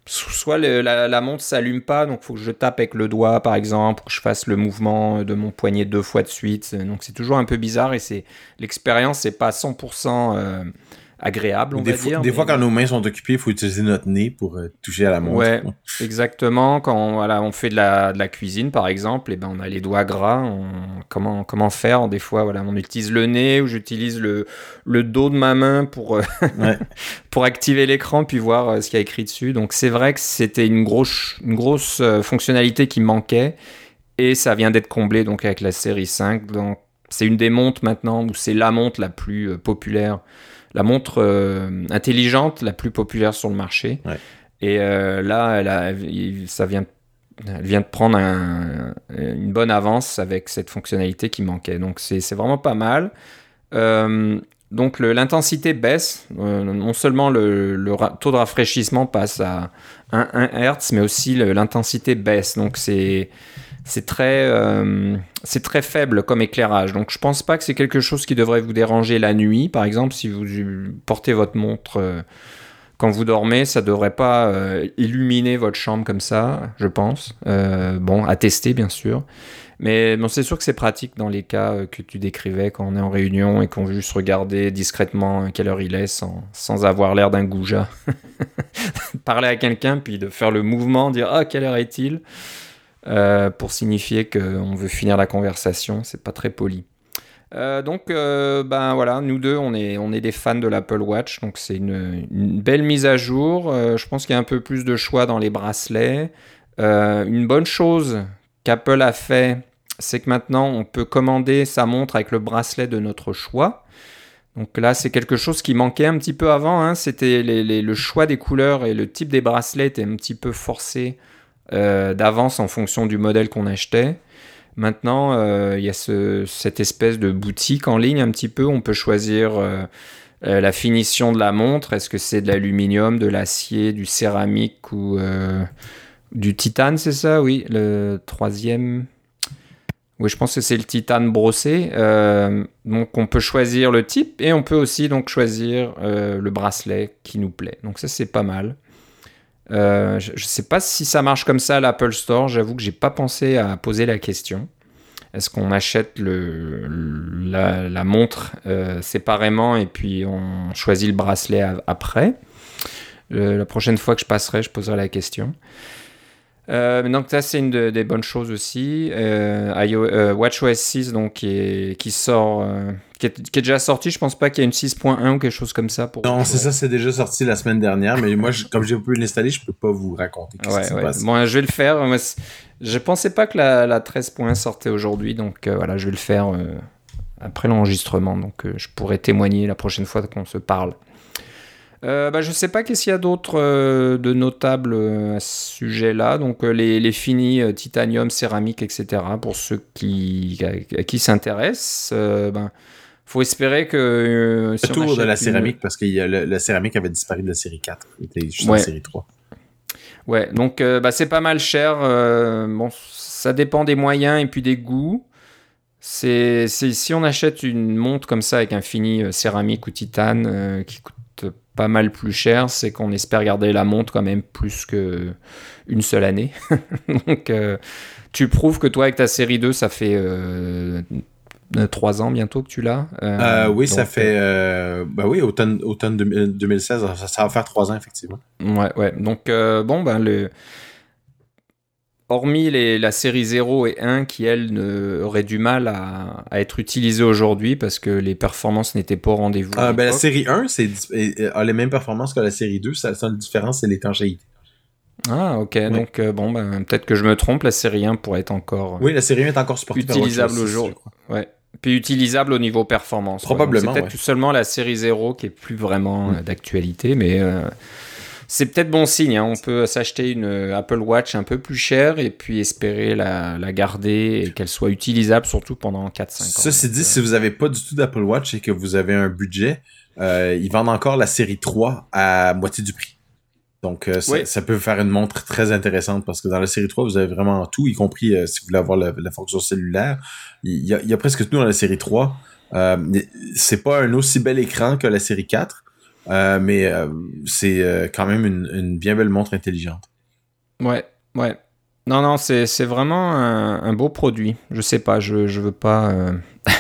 [0.07, 3.55] soit la, montre s'allume pas, donc il faut que je tape avec le doigt par
[3.55, 6.75] exemple, que je fasse le mouvement de mon poignet deux fois de suite.
[6.75, 8.23] Donc c'est toujours un peu bizarre et c'est
[8.59, 10.63] l'expérience c'est pas 100% euh,
[11.19, 12.21] agréable on Des, va fois, dire.
[12.21, 14.71] des mais- fois, quand nos mains sont occupées, il faut utiliser notre nez pour euh,
[14.81, 15.37] toucher à la montre.
[15.37, 15.63] Ouais.
[16.01, 19.49] Exactement, quand on, voilà, on fait de la, de la cuisine par exemple, et ben
[19.55, 23.25] on a les doigts gras, on- comment, comment faire Des fois, voilà, on utilise le
[23.25, 24.45] nez ou j'utilise le,
[24.85, 26.21] le dos de ma main pour, euh,
[26.59, 26.77] Ouais.
[27.31, 29.53] pour activer l'écran puis voir euh, ce qu'il y a écrit dessus.
[29.53, 33.55] Donc c'est vrai que c'était une grosse, une grosse fonctionnalité qui manquait
[34.17, 36.51] et ça vient d'être comblé donc avec la série 5.
[36.51, 36.77] Donc
[37.09, 40.19] c'est une des montres maintenant où c'est la montre la plus populaire,
[40.75, 44.01] la montre euh, intelligente la plus populaire sur le marché.
[44.05, 44.19] Ouais.
[44.61, 45.93] Et euh, là, elle a-
[46.47, 46.85] ça vient,
[47.47, 51.79] elle vient de prendre un- une bonne avance avec cette fonctionnalité qui manquait.
[51.79, 53.11] Donc c'est c'est vraiment pas mal.
[53.73, 54.39] Euh,
[54.71, 56.27] donc l'intensité baisse.
[56.35, 57.77] non seulement le,
[58.19, 59.71] taux de rafraîchissement passe à
[60.11, 62.57] 1, 1 Hz, mais aussi l'intensité baisse.
[62.57, 63.29] Donc c'est
[63.87, 66.91] c'est très, euh, c'est très faible comme éclairage.
[66.91, 69.69] Donc je pense pas que c'est quelque chose qui devrait vous déranger la nuit.
[69.69, 70.43] Par exemple, si vous
[71.05, 72.21] portez votre montre euh,
[72.97, 77.37] quand vous dormez, ça devrait pas euh, illuminer votre chambre comme ça, je pense.
[77.45, 79.23] bon, à tester bien sûr.
[79.77, 83.01] Mais c'est sûr que c'est pratique dans les cas que tu décrivais quand on est
[83.01, 87.13] en réunion et qu'on veut juste regarder discrètement quelle heure il est sans, sans avoir
[87.13, 87.89] l'air d'un goujat.
[89.25, 92.21] Parler à quelqu'un puis de faire le mouvement, dire ah quelle heure est-il?
[93.07, 96.03] Euh, pour signifier qu'on veut finir la conversation.
[96.03, 96.85] C'est pas très poli.
[97.53, 101.01] Euh, donc, euh, ben voilà, nous deux, on est, on est des fans de l'Apple
[101.01, 103.71] Watch, donc c'est une, belle mise à jour.
[103.71, 106.31] je pense qu'il y a un peu plus de choix dans les bracelets.
[106.79, 108.23] une bonne chose
[108.63, 109.59] qu'Apple a fait,
[109.99, 113.85] c'est que maintenant on peut commander sa montre avec le bracelet de notre choix.
[114.55, 116.81] Donc là, c'est quelque chose qui manquait un petit peu avant.
[116.81, 116.95] Hein.
[116.95, 121.19] C'était le choix des couleurs et le type des bracelets était un petit peu forcé
[121.73, 124.17] euh, d'avance en fonction du modèle qu'on achetait.
[124.75, 128.65] Maintenant, euh, il y a cette espèce de boutique en ligne un petit peu.
[128.65, 129.85] On peut choisir euh,
[130.41, 131.93] la finition de la montre.
[131.93, 135.17] Est-ce que c'est de l'aluminium, de l'acier, du céramique ou
[136.33, 137.41] du titane, c'est ça?
[137.41, 139.05] Oui, le troisième.
[140.19, 141.89] Oui, je pense que c'est le titane brossé.
[142.83, 147.39] donc, on peut choisir le type et on peut aussi donc choisir le bracelet qui
[147.39, 147.79] nous plaît.
[147.83, 148.75] Donc, ça, c'est pas mal.
[149.71, 152.47] Euh, je ne sais pas si ça marche comme ça à l'Apple Store.
[152.47, 154.67] J'avoue que j'ai pas pensé à poser la question.
[155.33, 162.35] Est-ce qu'on achète la, montre euh, séparément et puis on choisit le bracelet après?
[163.31, 165.53] La prochaine fois que je passerai, je poserai la question.
[166.69, 169.09] Euh, donc ça c'est une des bonnes choses aussi.
[169.13, 172.65] Euh, WatchOS 6 donc qui, qui sort
[173.19, 174.11] qui est, déjà sorti.
[174.11, 176.07] Je pense pas qu'il y ait une 6.1 ou quelque chose comme ça.
[176.07, 178.17] Pour non, c'est ça, c'est déjà sorti la semaine dernière.
[178.17, 180.57] Mais moi, comme j'ai pu l'installer, je peux pas vous raconter.
[180.67, 181.11] Ouais, ouais.
[181.23, 181.97] Bon, je vais le faire.
[182.81, 186.17] Je pensais pas que la, la 13.1 sortait aujourd'hui, donc euh, voilà, je vais le
[186.17, 186.75] faire euh,
[187.39, 188.37] après l'enregistrement.
[188.37, 190.93] Donc euh, je pourrai témoigner la prochaine fois qu'on se parle.
[192.03, 194.95] Euh, bah, je sais pas qu'est-ce qu'il y a d'autre de notable
[195.35, 196.37] à ce sujet-là.
[196.37, 199.21] Donc les, les, finis titanium, céramique, etc.
[199.41, 202.13] Pour ceux qui, à, qui s'intéressent.
[202.13, 202.71] Ben,
[203.25, 203.97] faut espérer que.
[203.97, 208.07] Euh, si de la céramique, parce que la céramique avait disparu de la série 4.
[208.19, 209.25] Il était juste la série 3.
[210.27, 211.97] Ouais, donc euh, bah, c'est pas mal cher.
[212.01, 215.25] Euh, bon, ça dépend des moyens et puis des goûts.
[215.99, 221.01] C'est si on achète une montre comme ça avec un fini céramique ou titane qui
[221.01, 221.15] coûte
[221.75, 225.33] pas mal plus cher, c'est qu'on espère garder la montre quand même plus que
[225.87, 226.51] une seule année.
[227.27, 227.51] donc
[228.31, 230.15] tu prouves que toi avec ta série 2, ça fait
[231.91, 233.07] 3 ans bientôt que tu l'as.
[233.21, 234.35] Euh, euh, oui, ça fait.
[234.37, 238.39] Euh, bah oui, automne, automne 2016, ça, va faire 3 ans, effectivement.
[238.61, 239.13] Ouais, ouais.
[239.17, 240.49] Donc, bon, ben, le.
[242.27, 246.59] Hormis les, la série 0 et 1 qui, elles, ne, auraient du mal à, à
[246.59, 249.71] être utilisées aujourd'hui parce que les performances n'étaient pas au rendez-vous.
[249.71, 250.89] ben, la série 1 c'est,
[251.53, 252.93] a les mêmes performances que la série 2.
[253.03, 254.43] La seule différence, c'est l'étanchéité.
[255.29, 255.77] Ah, ok.
[255.89, 257.63] Donc, bon, ben, peut-être que je me trompe.
[257.63, 258.97] La série 1 pourrait être encore.
[259.01, 259.79] Oui, la série 1 est encore.
[259.95, 260.95] Utilisable aujourd'hui.
[261.29, 261.47] Ouais.
[261.81, 263.43] Puis utilisable au niveau performance.
[263.43, 263.93] Probablement.
[263.93, 266.35] C'est peut-être seulement la série 0 qui est plus vraiment mm.
[266.35, 267.61] euh, d'actualité, mais euh,
[268.47, 269.37] c'est peut-être bon signe.
[269.37, 269.43] Hein.
[269.43, 273.57] On peut s'acheter une euh, Apple Watch un peu plus chère et puis espérer la,
[273.73, 276.61] garder et qu'elle soit utilisable surtout pendant 4-5 ans.
[276.61, 279.29] Ceci dit, si vous n'avez pas du tout d'Apple Watch et que vous avez un
[279.29, 279.81] budget,
[280.19, 283.15] ils vendent encore la série 3 à moitié du prix.
[283.85, 287.03] Donc, euh, ça, peut faire une montre très intéressante parce que dans la série 3,
[287.03, 290.17] vous avez vraiment tout, y compris euh, si vous voulez avoir la, fonction cellulaire.
[290.63, 292.35] Il y, a, presque tout dans la série 3.
[292.73, 292.97] Euh,
[293.53, 295.84] c'est pas un aussi bel écran que la série 4,
[296.27, 296.91] mais
[297.45, 300.09] c'est quand même une, bien belle montre intelligente.
[300.81, 301.57] Ouais, ouais.
[302.07, 304.55] Non, non, c'est vraiment un, beau produit.
[304.71, 306.13] Je sais pas, je, je veux pas.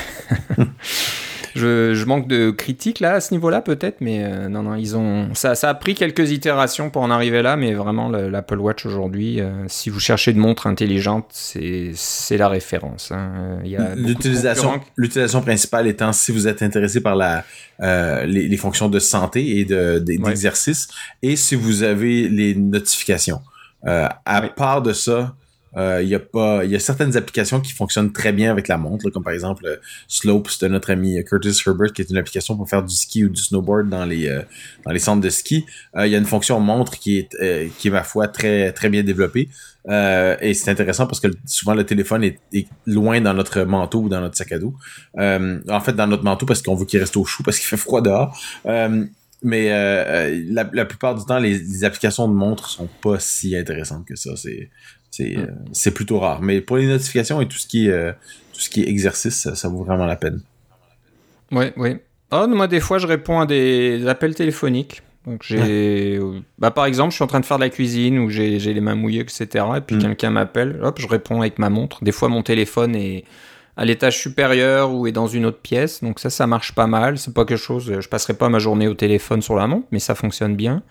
[1.55, 5.33] je, manque de critiques là à ce niveau-là peut-être, mais euh, non, non, ils ont
[5.33, 9.39] ça, ça, a pris quelques itérations pour en arriver là, mais vraiment l'Apple Watch aujourd'hui,
[9.39, 13.11] euh, si vous cherchez une montre intelligente, c'est la référence.
[13.11, 13.59] Hein.
[13.95, 17.45] L'utilisation l'utilisation principale étant si vous êtes intéressé par la
[17.81, 23.41] euh, les, fonctions de santé et d'exercice, de, et si vous avez les notifications.
[23.85, 25.35] à part de ça,
[25.75, 28.77] il y a pas, il y a certaines applications qui fonctionnent très bien avec la
[28.77, 29.75] montre, comme par exemple euh,
[30.07, 33.29] Slopes de notre ami Curtis Herbert, qui est une application pour faire du ski ou
[33.29, 34.41] du snowboard dans les
[34.85, 35.65] dans les centres de ski.
[35.97, 39.03] il y a une fonction montre qui est qui est ma foi très très bien
[39.03, 39.49] développée.
[39.87, 44.21] et c'est intéressant parce que souvent le téléphone est, loin dans notre manteau ou dans
[44.21, 44.73] notre sac à dos.
[45.17, 47.77] en fait, dans notre manteau parce qu'on veut qu'il reste au chaud parce qu'il fait
[47.77, 48.37] froid dehors.
[49.45, 49.75] Mais euh,
[50.07, 54.15] euh, la, la, plupart du temps, les, applications de montres sont pas si intéressantes que
[54.15, 54.35] ça.
[54.35, 54.71] C'est
[55.15, 56.41] c'est euh, c'est plutôt rare.
[56.41, 58.13] Mais pour les notifications et tout ce qui est
[58.53, 60.41] tout ce qui est exercice, ça, vaut vraiment la peine.
[61.51, 61.97] Oui, oui.
[62.31, 65.01] Oh, moi, des fois, je réponds à des appels téléphoniques.
[65.27, 66.19] Donc, j'ai.
[66.57, 68.81] Bah, par exemple, je suis en train de faire de la cuisine ou j'ai les
[68.81, 69.65] mains mouillées, etc.
[69.77, 70.01] Et puis, hmm.
[70.01, 70.79] quelqu'un m'appelle.
[70.81, 72.03] Hop, je réponds avec ma montre.
[72.03, 73.25] Des fois, mon téléphone est
[73.77, 76.01] à l'étage supérieur ou est dans une autre pièce.
[76.01, 77.17] Donc ça, ça marche pas mal.
[77.17, 77.99] C'est pas quelque chose.
[77.99, 80.81] Je passerai pas ma journée au téléphone sur la montre, mais ça fonctionne bien.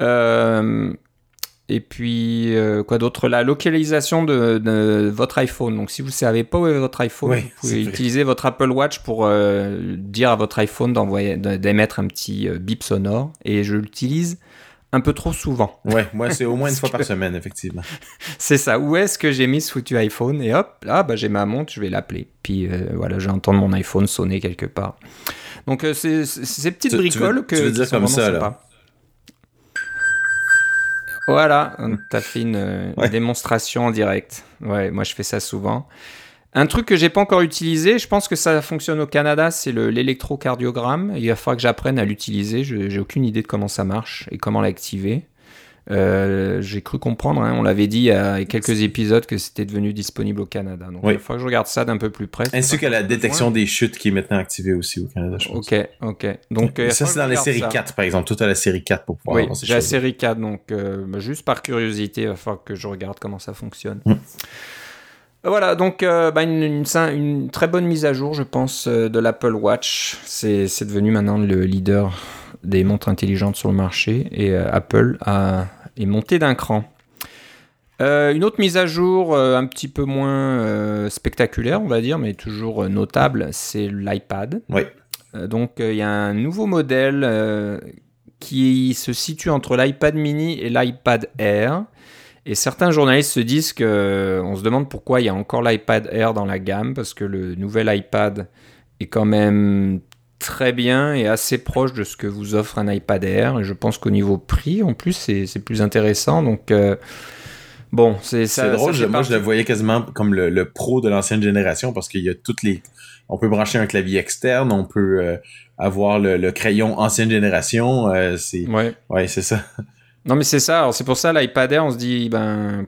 [0.00, 0.92] Euh,
[1.68, 3.28] et puis euh, quoi d'autre?
[3.28, 5.76] La localisation de, votre iPhone.
[5.76, 9.00] Donc si vous savez pas où est votre iPhone, vous pouvez utiliser votre Apple Watch
[9.00, 13.32] pour euh, dire à votre iPhone d'envoyer, d'émettre un petit bip sonore.
[13.44, 14.38] Et je l'utilise
[14.92, 15.80] un peu trop souvent.
[15.84, 17.82] Ouais, moi c'est au moins une fois par semaine, effectivement.
[18.38, 18.78] c'est ça.
[18.78, 20.42] Où est-ce que j'ai mis ce foutu iPhone?
[20.42, 22.28] Et hop, là, bah, j'ai ma montre, je vais l'appeler.
[22.42, 24.98] Puis euh, voilà, je vais entendre mon iPhone sonner quelque part.
[25.66, 27.56] Donc euh, c'est ces petites bricoles que.
[27.56, 28.60] Tu veux dire comme ça, là?
[31.28, 31.76] Voilà,
[32.10, 34.44] t'as fait une, une, démonstration en direct.
[34.60, 35.86] Ouais, moi je fais ça souvent.
[36.54, 39.70] Un truc que j'ai pas encore utilisé, je pense que ça fonctionne au Canada, c'est
[39.70, 41.12] l'électrocardiogramme.
[41.16, 42.64] Il va falloir que j'apprenne à l'utiliser.
[42.64, 45.24] Je J'ai aucune idée de comment ça marche et comment l'activer.
[45.90, 49.64] Euh, j'ai cru comprendre, hein, on l'avait dit il y a quelques épisodes que c'était
[49.64, 50.86] devenu disponible au Canada.
[50.92, 52.44] Donc il faut que je regarde ça d'un peu plus près.
[52.52, 55.56] Ainsi que la détection des chutes qui est maintenant activée aussi au Canada, je pense.
[55.56, 56.26] Ok, ok.
[56.50, 58.26] Donc, ça, c'est dans la série 4, par exemple.
[58.26, 61.20] Tout à la série 4 pour pouvoir Oui, j'ai la série 4, donc euh, bah,
[61.20, 64.00] juste par curiosité, il va falloir que je regarde comment ça fonctionne.
[64.04, 64.14] Mm.
[65.44, 69.54] Voilà, donc euh, bah, une, très bonne mise à jour, je pense, euh, de l'Apple
[69.54, 70.18] Watch.
[70.24, 72.12] C'est devenu maintenant le leader
[72.64, 75.66] des montres intelligentes sur le marché et euh, Apple a,
[75.98, 76.84] est monté d'un cran.
[78.00, 82.88] une autre mise à jour un petit peu moins spectaculaire, on va dire, mais toujours
[82.88, 84.62] notable, c'est l'iPad.
[84.68, 84.82] Oui.
[85.46, 87.24] donc il y a un nouveau modèle
[88.40, 91.84] qui se situe entre l'iPad mini et l'iPad Air.
[92.46, 96.08] Et certains journalistes se disent que on se demande pourquoi il y a encore l'iPad
[96.12, 98.48] Air dans la gamme parce que le nouvel iPad
[99.00, 100.00] est quand même
[100.38, 103.60] très bien et assez proche de ce que vous offre un iPad Air.
[103.60, 106.42] Et je pense qu'au niveau prix, en plus, c'est plus intéressant.
[106.42, 106.96] Donc euh,
[107.92, 108.70] bon, c'est ça.
[108.70, 108.94] drôle.
[109.08, 112.34] moi, je le voyais quasiment comme le, pro de l'ancienne génération parce qu'il y a
[112.34, 112.82] toutes les.
[113.28, 115.36] On peut brancher un clavier externe, on peut euh,
[115.76, 118.08] avoir le, crayon ancienne génération.
[118.08, 119.62] Euh, c'est ouais, ouais c'est ça.
[120.24, 120.90] Non, mais c'est ça.
[120.92, 122.86] C'est pour ça, l'iPad Air, on se dit, ben.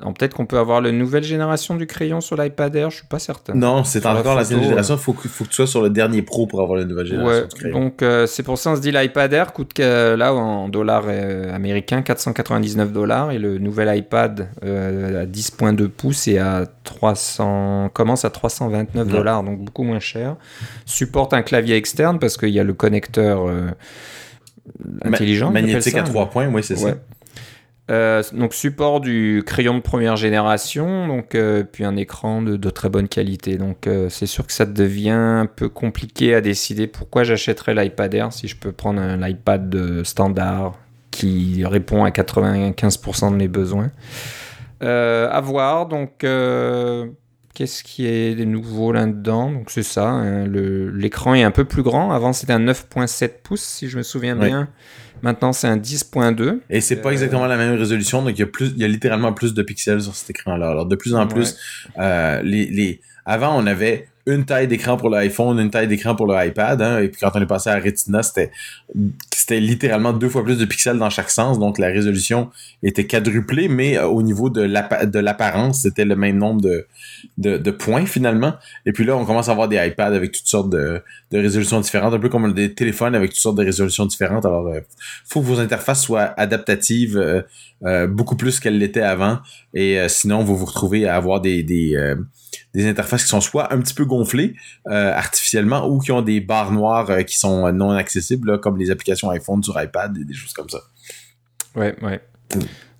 [0.00, 3.18] Peut-être qu'on peut avoir la nouvelle génération du crayon sur l'iPad Air, je suis pas
[3.18, 3.54] certain.
[3.54, 5.90] Non, c'est encore la nouvelle génération, il faut, que, faut que tu sois sur le
[5.90, 7.80] dernier Pro pour avoir la nouvelle génération du crayon.
[7.80, 11.54] Donc euh, c'est pour ça on se dit l'iPad Air coûte là en dollars euh,
[11.54, 18.24] américains 499 dollars et le nouvel iPad euh, à 10.2 pouces et à 300 commence
[18.24, 20.36] à 329 dollars, donc beaucoup moins cher.
[20.86, 23.50] Supporte un clavier externe parce qu'il y a le connecteur
[25.02, 25.50] intelligent.
[25.50, 26.94] magnétique à trois points, oui, c'est ça.
[27.90, 32.88] Euh, donc support du crayon de première génération, donc euh, puis un écran de, très
[32.88, 33.56] bonne qualité.
[33.56, 38.14] Donc euh, c'est sûr que ça devient un peu compliqué à décider pourquoi j'achèterais l'iPad
[38.14, 40.74] Air si je peux prendre un iPad standard
[41.10, 43.90] qui répond à 95% de mes besoins.
[44.80, 46.24] à voir, donc
[47.54, 49.50] Qu'est-ce qui est de nouveau là-dedans?
[49.50, 52.12] Donc c'est ça, hein, l'écran est un peu plus grand.
[52.12, 54.68] Avant c'était un 9.7 pouces si je me souviens bien.
[55.22, 56.60] Maintenant c'est un 10.2.
[56.70, 58.88] Et c'est pas exactement la même résolution, donc il y a plus, il y a
[58.88, 60.68] littéralement plus de pixels sur cet écran-là.
[60.70, 61.56] Alors de plus en plus,
[61.98, 66.26] euh, les, les, avant on avait une taille d'écran pour l'iPhone, une taille d'écran pour
[66.26, 66.80] l'iPad.
[66.82, 68.50] Hein, et puis quand on est passé à Retina, c'était
[69.60, 71.58] littéralement deux fois plus de pixels dans chaque sens.
[71.58, 72.50] Donc la résolution
[72.82, 76.60] était quadruplée, mais euh, au niveau de l'apparence, c'était le même nombre
[77.38, 78.54] de, points finalement.
[78.86, 82.14] Et puis là, on commence à avoir des iPads avec toutes sortes de, résolutions différentes,
[82.14, 84.44] un peu comme des téléphones avec toutes sortes de résolutions différentes.
[84.44, 84.80] Alors, il euh,
[85.28, 87.44] faut que vos interfaces soient adaptatives
[87.84, 89.38] euh, beaucoup plus qu'elles l'étaient avant.
[89.74, 91.62] Et sinon, vous vous retrouvez à avoir des
[92.74, 94.54] des interfaces qui sont soit un petit peu gonflées
[94.88, 98.90] euh, artificiellement ou qui ont des barres noires euh, qui sont non accessibles, comme les
[98.90, 100.80] applications iPhone sur iPad et des choses comme ça.
[101.74, 102.20] Ouais, ouais.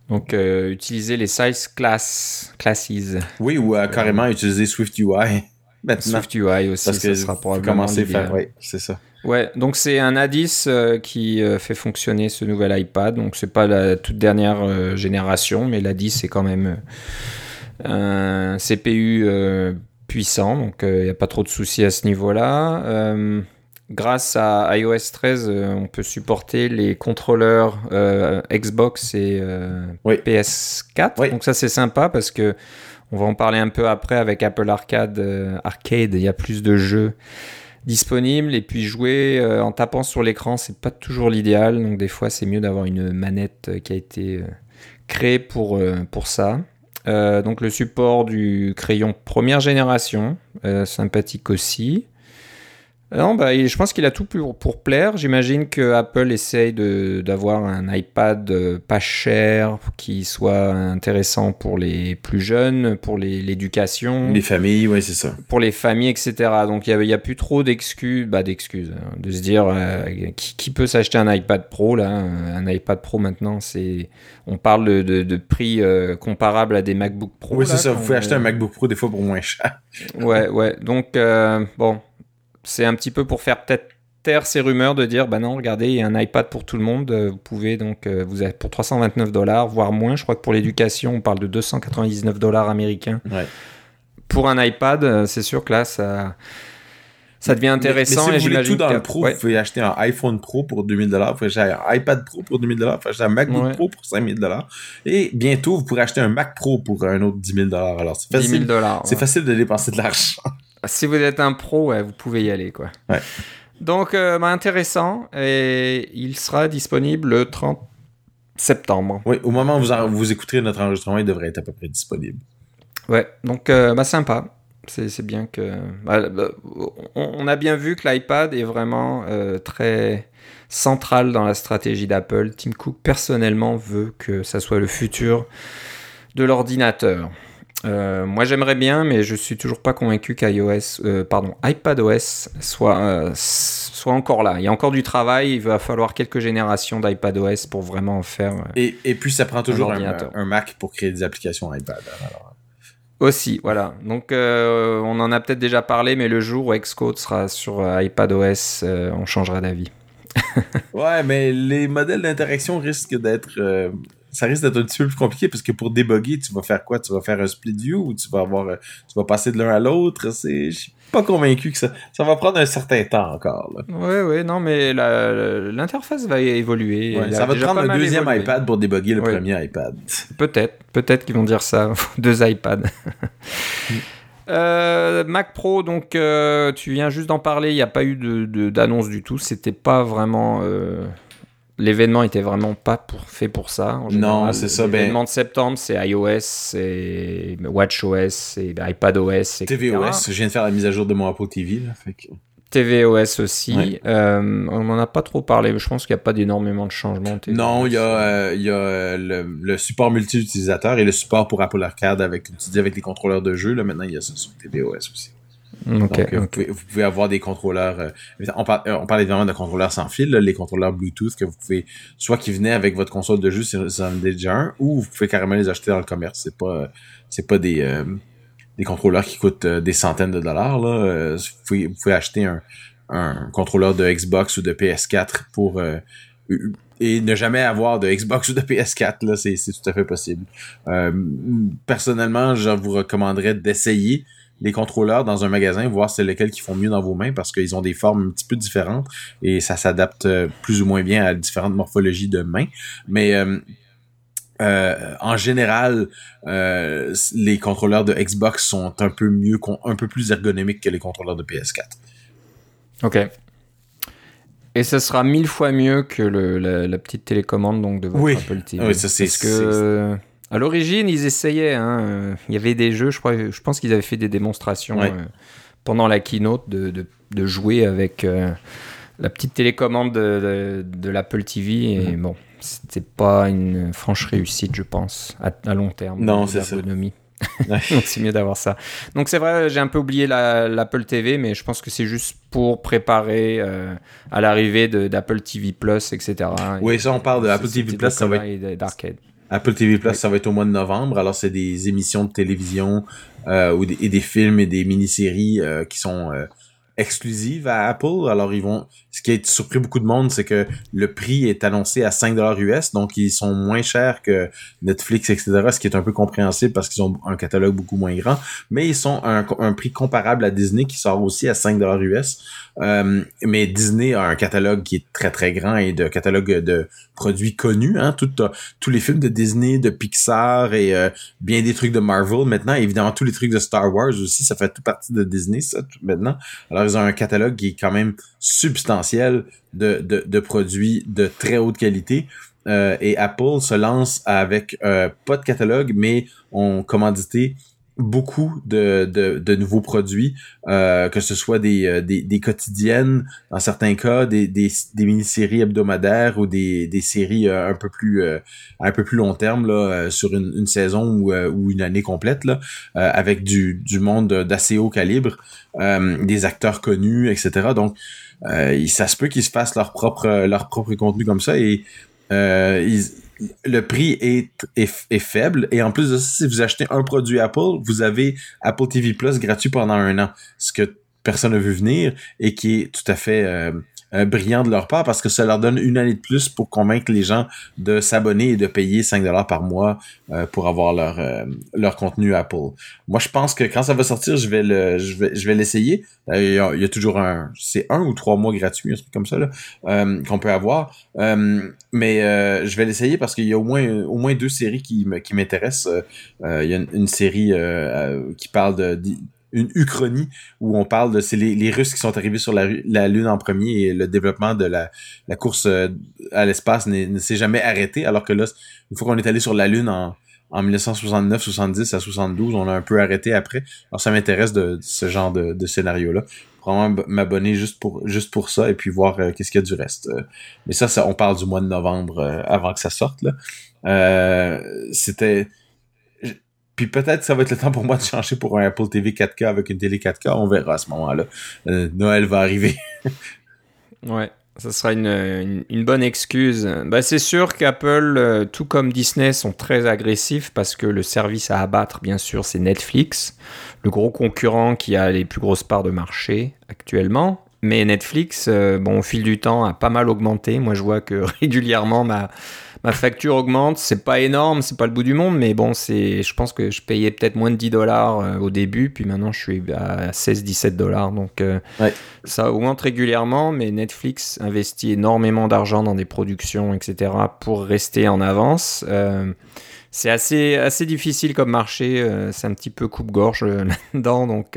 [0.09, 2.91] Donc, euh, utiliser les size class, classes.
[3.39, 5.45] Oui, ou carrément utiliser Swift UI.
[6.01, 8.99] Swift UI aussi, Parce que ça sera probablement commencer faire, oui, c'est ça.
[9.23, 13.15] Ouais, donc c'est un A10 qui fait fonctionner ce nouvel iPad.
[13.15, 16.79] Donc c'est pas la toute dernière génération, mais l'A10 c'est quand même
[17.85, 19.29] un CPU
[20.07, 22.83] puissant, donc il n'y a pas trop de soucis à ce niveau-là
[23.91, 31.31] grâce à iOS 13, euh, on peut supporter les contrôleurs euh, Xbox et euh, PS4.
[31.31, 32.55] Donc ça c'est sympa parce que
[33.13, 35.19] on va en parler un peu après avec Apple Arcade.
[35.65, 37.15] Arcade, il y a plus de jeux
[37.85, 41.83] disponibles et puis jouer en tapant sur l'écran, c'est pas toujours l'idéal.
[41.83, 44.45] Donc des fois c'est mieux d'avoir une manette qui a été
[45.09, 45.81] créée pour
[46.13, 46.61] pour ça.
[47.07, 50.37] Donc le support du crayon première génération,
[50.85, 52.07] sympathique aussi.
[53.13, 55.17] Non, bah, je pense qu'il a tout pour, pour plaire.
[55.17, 62.15] J'imagine que Apple essaye d'avoir un iPad euh, pas cher, qui soit intéressant pour les
[62.15, 64.31] plus jeunes, pour l'éducation.
[64.33, 65.35] Les, familles, oui, c'est ça.
[65.49, 66.35] Pour les familles, etc.
[66.67, 70.05] Donc il n'y a, a, plus trop d'excuses, bah, d'excuses, hein, de se dire euh,
[70.37, 72.09] qui, peut s'acheter un iPad Pro là.
[72.11, 74.09] Un iPad Pro maintenant, c'est,
[74.47, 77.57] on parle de, de, prix euh, comparables à des MacBook Pro.
[77.57, 77.93] Oui, c'est ça.
[77.93, 79.81] Vous pouvez acheter un MacBook Pro des fois pour moins cher.
[80.21, 80.77] ouais, ouais.
[80.81, 81.19] Donc
[81.77, 82.01] bon
[82.63, 83.89] c'est un petit peu pour faire peut-être
[84.23, 86.77] taire ces rumeurs de dire bah non regardez il y a un iPad pour tout
[86.77, 90.25] le monde euh, vous pouvez donc euh, vous avez pour 329 dollars voire moins je
[90.25, 93.21] crois que pour l'éducation on parle de 299 dollars américains.
[94.29, 96.37] Pour un iPad euh, c'est sûr que là ça
[97.43, 99.95] ça devient intéressant mais, si vous voulez tout dans le pro vous pouvez acheter un
[99.97, 103.01] iPhone Pro pour 2000 dollars vous pouvez acheter un iPad Pro pour 2000 dollars vous
[103.01, 104.69] pouvez acheter un MacBook Pro pour 5000 dollars.
[105.07, 107.99] Et bientôt vous pourrez acheter un Mac Pro pour un autre 10 000 dollars.
[107.99, 108.67] Alors c'est facile.
[109.05, 110.43] c'est facile de dépenser de l'argent
[110.85, 112.73] si vous êtes un pro, vous pouvez y aller.
[112.73, 112.91] Quoi.
[113.81, 115.29] Donc, euh, bah, intéressant.
[115.35, 117.81] Et il sera disponible le 30
[118.57, 119.23] septembre.
[119.25, 121.89] Oui, au moment où vous, vous écouterez notre enregistrement, il devrait être à peu près
[121.89, 122.39] disponible.
[123.09, 124.57] Ouais, donc euh, bah, sympa.
[124.87, 125.79] C'est bien que.
[126.05, 126.21] Bah,
[127.15, 130.29] on, a bien vu que l'iPad est vraiment euh, très
[130.69, 132.51] central dans la stratégie d'Apple.
[132.57, 135.47] Tim Cook, personnellement, veut que ça soit le futur
[136.35, 137.31] de l'ordinateur.
[137.85, 142.99] Euh, moi j'aimerais bien, mais je suis toujours pas convaincu qu'iOS, euh, pardon, iPadOS soit,
[142.99, 144.57] euh, soit encore là.
[144.59, 148.23] Il y a encore du travail, il va falloir quelques générations d'iPadOS pour vraiment en
[148.23, 148.65] faire.
[148.77, 152.01] et, et puis ça prend toujours un, un, Mac pour créer des applications iPad.
[152.21, 152.55] Alors.
[153.21, 153.95] Aussi, voilà.
[154.03, 158.85] Donc on en a peut-être déjà parlé, mais le jour où Xcode sera sur iPadOS,
[158.85, 159.91] on changera d'avis.
[160.93, 163.91] ouais, mais les modèles d'interaction risquent d'être
[164.33, 166.85] ça risque d'être un petit peu plus compliqué parce que pour débugger, tu vas faire
[166.85, 166.99] quoi?
[166.99, 168.77] Tu vas faire un split view ou tu vas avoir, euh,
[169.09, 170.31] tu vas passer de l'un à l'autre?
[170.31, 173.95] C'est, je suis pas convaincu que ça, ça va prendre un certain temps encore, là.
[173.95, 177.19] Ouais, ouais, non, mais l'interface va évoluer.
[177.33, 179.97] ça va prendre un deuxième iPad pour débugger le premier iPad.
[180.39, 181.93] Peut-être, peut-être qu'ils vont dire ça.
[182.19, 182.83] Deux iPads.
[184.49, 188.17] Euh, Mac Pro, donc euh, tu viens juste d'en parler, il n'y a pas eu
[188.73, 190.61] d'annonce de, du tout, c'était pas vraiment
[191.81, 194.01] l'événement était vraiment pas pour, fait pour ça.
[194.11, 194.87] non, c'est ça.
[194.87, 200.29] Ben, l'événement de septembre, c'est iOS, c'est WatchOS, c'est iPadOS, tvOS.
[200.29, 201.83] Je viens de faire la mise à jour de mon Apple TV.
[202.71, 203.99] tvOS aussi.
[204.07, 206.87] Euh, on n'en a pas trop parlé, mais je pense qu'il n'y a pas d'énormément
[206.87, 207.41] de changements.
[207.49, 211.49] Non, il y a, euh, il y a euh, le, support multi-utilisateur et le support
[211.49, 213.73] pour Apple Arcade avec, tu dis, avec les contrôleurs de jeu.
[213.73, 215.33] Là, maintenant, il y a ça sur tvOS aussi.
[215.87, 218.01] Donc, euh, Vous, pouvez, avoir des contrôleurs.
[218.01, 218.11] Euh,
[218.55, 221.87] on, parle, on parle évidemment de contrôleurs sans fil, les contrôleurs Bluetooth que vous pouvez,
[222.19, 225.01] soit qui venaient avec votre console de jeu si vous en avez déjà un, ou
[225.01, 226.41] vous pouvez carrément les acheter dans le commerce.
[226.43, 226.91] C'est pas,
[227.29, 228.05] c'est pas des, euh,
[228.79, 230.79] des contrôleurs qui coûtent des centaines de dollars.
[230.79, 231.37] Là.
[231.37, 232.63] vous, pouvez, vous pouvez acheter un,
[233.09, 235.83] un contrôleur de Xbox ou de PS4 pour
[237.03, 240.05] et ne jamais avoir de Xbox ou de PS4 là, c'est, c'est tout à fait
[240.05, 240.45] possible.
[241.87, 244.27] personnellement, je vous recommanderais d'essayer
[244.61, 247.53] les contrôleurs dans un magasin, voir c'est lesquels qui font mieux dans vos mains parce
[247.53, 249.07] qu'ils ont des formes un petit peu différentes
[249.43, 252.67] et ça s'adapte euh, plus ou moins bien à différentes morphologies de mains.
[253.09, 253.59] Mais euh,
[254.61, 256.09] euh, en général,
[256.45, 261.37] les contrôleurs de Xbox sont un peu mieux, un peu plus ergonomiques que les contrôleurs
[261.37, 261.85] de PS4.
[263.03, 263.19] Ok.
[264.75, 268.61] Et ce sera mille fois mieux que le, la, petite télécommande donc de votre Apple
[268.63, 268.87] TV.
[268.87, 269.27] Oui, ça c'est.
[269.27, 270.17] que
[270.51, 271.75] à l'origine, ils essayaient.
[271.75, 272.37] Hein.
[272.49, 275.11] Il y avait des jeux, je, crois, je pense qu'ils avaient fait des démonstrations euh,
[275.85, 276.91] pendant la keynote de,
[277.31, 278.51] de, jouer avec euh,
[279.19, 281.93] la petite télécommande de, de, l'Apple TV.
[281.93, 282.23] Et mhm.
[282.23, 286.21] bon, c'était pas une franche réussite, je pense, à, long terme.
[286.21, 286.77] Non, c'est ça.
[286.77, 287.13] Donc
[288.05, 288.77] c'est mieux d'avoir ça.
[289.15, 292.37] Donc c'est vrai, j'ai un peu oublié l'Apple TV, mais je pense que c'est juste
[292.51, 293.95] pour préparer euh,
[294.31, 296.51] à l'arrivée d'Apple TV Plus, etc.
[296.83, 299.17] Oui, ça on parle de Apple TV Plus, ça va être d'arcade.
[299.51, 301.19] Apple TV Plus, ça va être au mois de novembre.
[301.19, 303.05] Alors, c'est des émissions de télévision
[303.49, 306.47] euh, ou et des films et des mini-séries euh, qui sont euh,
[306.97, 308.29] exclusives à Apple.
[308.31, 308.87] Alors, ils vont.
[309.21, 312.35] Ce qui a surpris beaucoup de monde, c'est que le prix est annoncé à 5
[312.35, 314.49] dollars US, donc ils sont moins chers que
[314.81, 318.15] Netflix, etc., ce qui est un peu compréhensible parce qu'ils ont un catalogue beaucoup moins
[318.15, 318.41] grand,
[318.71, 322.01] mais ils sont un, un prix comparable à Disney qui sort aussi à 5 dollars
[322.01, 322.39] US.
[322.79, 326.89] Euh, mais Disney a un catalogue qui est très très grand et de catalogue de
[327.15, 328.17] produits connus, hein,
[328.81, 331.11] tous les films de Disney, de Pixar et euh,
[331.41, 334.55] bien des trucs de Marvel maintenant, évidemment tous les trucs de Star Wars aussi, ça
[334.55, 336.39] fait tout partie de Disney ça maintenant.
[336.71, 341.59] Alors ils ont un catalogue qui est quand même substantiel de, de, produits de très
[341.59, 342.27] haute qualité.
[342.67, 347.57] Euh, et Apple se lance avec euh, pas de catalogue, mais on commandité
[347.97, 350.35] beaucoup de, de, nouveaux produits,
[350.69, 355.61] euh, que ce soit des, des, des, quotidiennes, dans certains cas, des, des, des mini-séries
[355.61, 358.25] hebdomadaires ou des, des séries un peu plus
[358.81, 362.45] un peu plus long terme là, sur une, une saison ou, ou une année complète
[362.47, 362.61] là,
[362.95, 365.37] avec du, du monde d'assez haut calibre,
[365.79, 367.75] des acteurs connus, etc.
[367.75, 367.99] Donc
[368.43, 371.85] ça se peut qu'ils se fassent leur propre leur propre contenu comme ça et
[372.31, 373.05] ils
[373.65, 375.69] le prix est, est, faible.
[375.71, 379.15] Et en plus de ça, si vous achetez un produit Apple, vous avez Apple TV
[379.15, 380.31] Plus gratuit pendant un an.
[380.59, 383.73] Ce que personne n'a vu venir et qui est tout à fait euh,
[384.13, 386.69] euh, brillant de leur part parce que ça leur donne une année de plus pour
[386.69, 387.47] convaincre les gens
[387.79, 390.01] de s'abonner et de payer 5 dollars par mois
[390.31, 391.45] euh, pour avoir leur euh,
[391.75, 392.75] leur contenu Apple.
[393.07, 395.55] Moi, je pense que quand ça va sortir, je vais le je vais je vais
[395.55, 396.05] l'essayer.
[396.33, 399.39] Il, y a toujours un c'est un ou trois mois gratuits, un truc comme ça
[399.39, 399.51] là
[400.27, 400.93] qu'on peut avoir.
[401.17, 402.21] mais
[402.67, 405.35] je vais l'essayer parce qu'il y a au moins au moins deux séries qui qui
[405.35, 405.89] m'intéressent.
[406.45, 407.53] il y a une, série
[408.37, 409.01] qui parle de
[409.53, 410.29] une uchronie
[410.61, 413.27] où on parle de c'est les, les, Russes qui sont arrivés sur la, la, Lune
[413.27, 414.91] en premier et le développement de la,
[415.29, 415.89] la course euh,
[416.33, 418.45] à l'espace ne s'est jamais arrêté alors que là
[418.91, 420.17] une fois qu'on est allé sur la Lune en,
[420.51, 423.63] en 1969, 70 à 72, on a un peu arrêté après.
[423.93, 426.25] Alors ça m'intéresse de, ce genre de, de scénario là.
[426.65, 429.67] Vraiment m'abonner juste pour juste pour ça et puis voir euh, qu'est-ce qu'il y a
[429.67, 430.09] du reste.
[430.09, 430.23] Euh,
[430.67, 433.33] mais ça, ça on parle du mois de novembre avant que ça sorte là.
[434.93, 435.49] C'était
[436.81, 439.11] puis peut-être ça va être le temps pour moi de changer pour un Apple TV
[439.11, 440.31] 4K avec une télé 4K.
[440.31, 441.25] On verra à ce moment-là.
[441.67, 442.75] Euh, Noël va arriver.
[444.07, 444.31] ouais.
[444.57, 446.67] Ça sera une, bonne excuse.
[446.87, 451.51] Bah, c'est sûr qu'Apple, euh, tout comme Disney, sont très agressifs parce que le service
[451.51, 453.37] à abattre, bien sûr, c'est Netflix,
[453.85, 457.45] le gros concurrent qui a les plus grosses parts de marché actuellement.
[457.61, 460.59] Mais Netflix, euh, bon, au fil du temps, a pas mal augmenté.
[460.59, 462.31] Moi, je vois que régulièrement, ma,
[462.85, 463.79] ma facture augmente.
[463.79, 466.71] C'est pas énorme, c'est pas le bout du monde, mais bon, c'est, je pense que
[466.71, 470.11] je payais peut-être moins de 10 dollars euh, au début, puis maintenant je suis à
[470.11, 471.13] 16-17 dollars.
[471.13, 471.61] Donc euh,
[472.25, 478.21] ça augmente régulièrement, mais Netflix investit énormément d'argent dans des productions, etc., pour rester en
[478.21, 478.85] avance.
[478.89, 479.33] Euh,
[479.91, 483.45] c'est assez, assez difficile comme marché, c'est un petit peu coupe-gorge
[483.93, 484.57] là-dedans, donc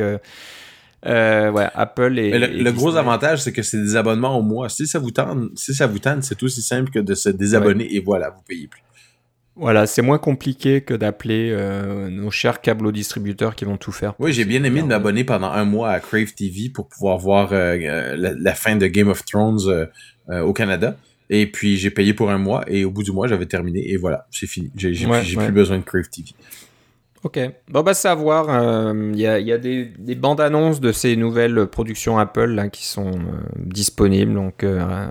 [1.06, 2.38] euh, ouais, Apple et.
[2.38, 4.70] le, gros avantage, c'est que c'est des abonnements au mois.
[4.70, 7.94] Si ça vous tente, si ça vous tente, c'est aussi simple que de se désabonner
[7.94, 8.82] et voilà, vous payez plus.
[9.56, 14.16] Voilà, c'est moins compliqué que d'appeler euh, nos chers câbles distributeurs qui vont tout faire.
[14.18, 17.50] Oui, j'ai bien aimé de m'abonner pendant un mois à Crave TV pour pouvoir voir
[17.52, 19.90] euh, la, fin de Game of Thrones
[20.30, 20.98] au Canada.
[21.30, 23.98] Et puis j'ai payé pour un mois et au bout du mois j'avais terminé et
[23.98, 24.72] voilà, c'est fini.
[24.76, 26.32] J'ai plus besoin de Crave TV.
[27.24, 27.40] Ok.
[27.70, 28.94] Bon, bah, savoir.
[28.94, 32.68] Il y, a, y a des, des, bandes annonces de ces nouvelles productions Apple là,
[32.68, 34.34] qui sont euh, disponibles.
[34.34, 35.08] Donc, euh,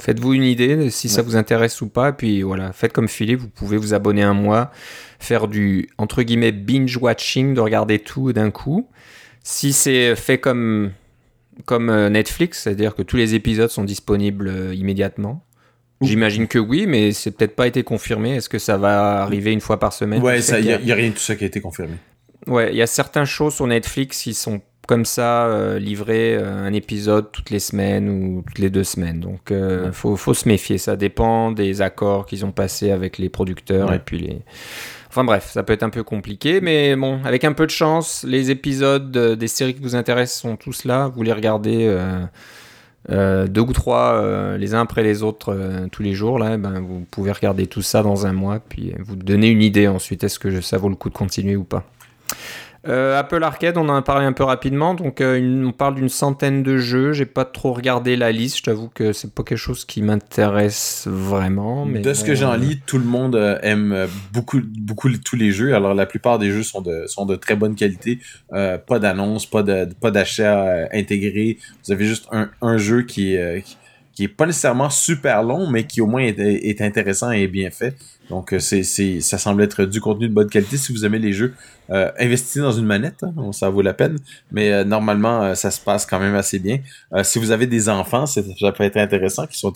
[0.00, 2.12] faites-vous une idée si ça vous intéresse ou pas.
[2.12, 4.72] Puis voilà, faites comme Philippe, vous pouvez vous abonner un mois,
[5.20, 8.88] faire du entre guillemets binge watching, de regarder tout d'un coup.
[9.44, 10.90] Si c'est fait comme
[11.66, 15.46] comme euh, Netflix, c'est-à-dire que tous les épisodes sont disponibles immédiatement.
[16.02, 18.36] J'imagine que oui, mais c'est peut-être pas été confirmé.
[18.36, 21.14] Est-ce que ça va arriver une fois par semaine Ouais, il n'y a, rien de
[21.14, 21.94] tout ça qui a été confirmé.
[22.46, 26.64] Ouais, il y a certaines choses sur Netflix qui sont comme ça euh, livrées euh,
[26.64, 29.20] un épisode toutes les semaines ou toutes les deux semaines.
[29.20, 30.78] Donc, euh, faut, faut, se méfier.
[30.78, 34.42] Ça dépend des accords qu'ils ont passés avec les producteurs et puis les.
[35.08, 38.22] Enfin bref, ça peut être un peu compliqué, mais bon, avec un peu de chance,
[38.28, 41.10] les épisodes des séries qui vous intéressent sont tous là.
[41.14, 41.90] Vous les regardez
[43.10, 46.56] euh, deux ou trois euh, les uns après les autres euh, tous les jours là
[46.56, 50.24] ben vous pouvez regarder tout ça dans un mois puis vous donner une idée ensuite
[50.24, 51.84] est-ce que ça vaut le coup de continuer ou pas
[52.88, 54.94] euh, Apple Arcade, on en a parlé un peu rapidement.
[54.94, 57.12] Donc, euh, on parle d'une centaine de jeux.
[57.12, 58.58] J'ai pas trop regardé la liste.
[58.58, 61.84] Je t'avoue que c'est pas quelque chose qui m'intéresse vraiment.
[61.84, 65.50] Mais de ce que j'en lis, tout le monde euh, aime beaucoup, beaucoup tous les
[65.50, 65.74] jeux.
[65.74, 68.20] Alors, la plupart des jeux sont de, sont de très bonne qualité.
[68.50, 71.58] pas d'annonce, pas de, pas d'achat intégré.
[71.84, 73.36] Vous avez juste un, un jeu qui,
[74.12, 77.70] qui est pas nécessairement super long, mais qui au moins est, est intéressant et bien
[77.70, 77.94] fait.
[78.30, 80.76] Donc, euh, c'est, c'est, ça semble être du contenu de bonne qualité.
[80.76, 81.54] Si vous aimez les jeux,
[81.90, 84.18] euh, investissez dans une manette, hein, ça vaut la peine.
[84.50, 86.78] Mais euh, normalement, euh, ça se passe quand même assez bien.
[87.22, 89.72] si vous avez des enfants, ça peut être intéressant, qui sont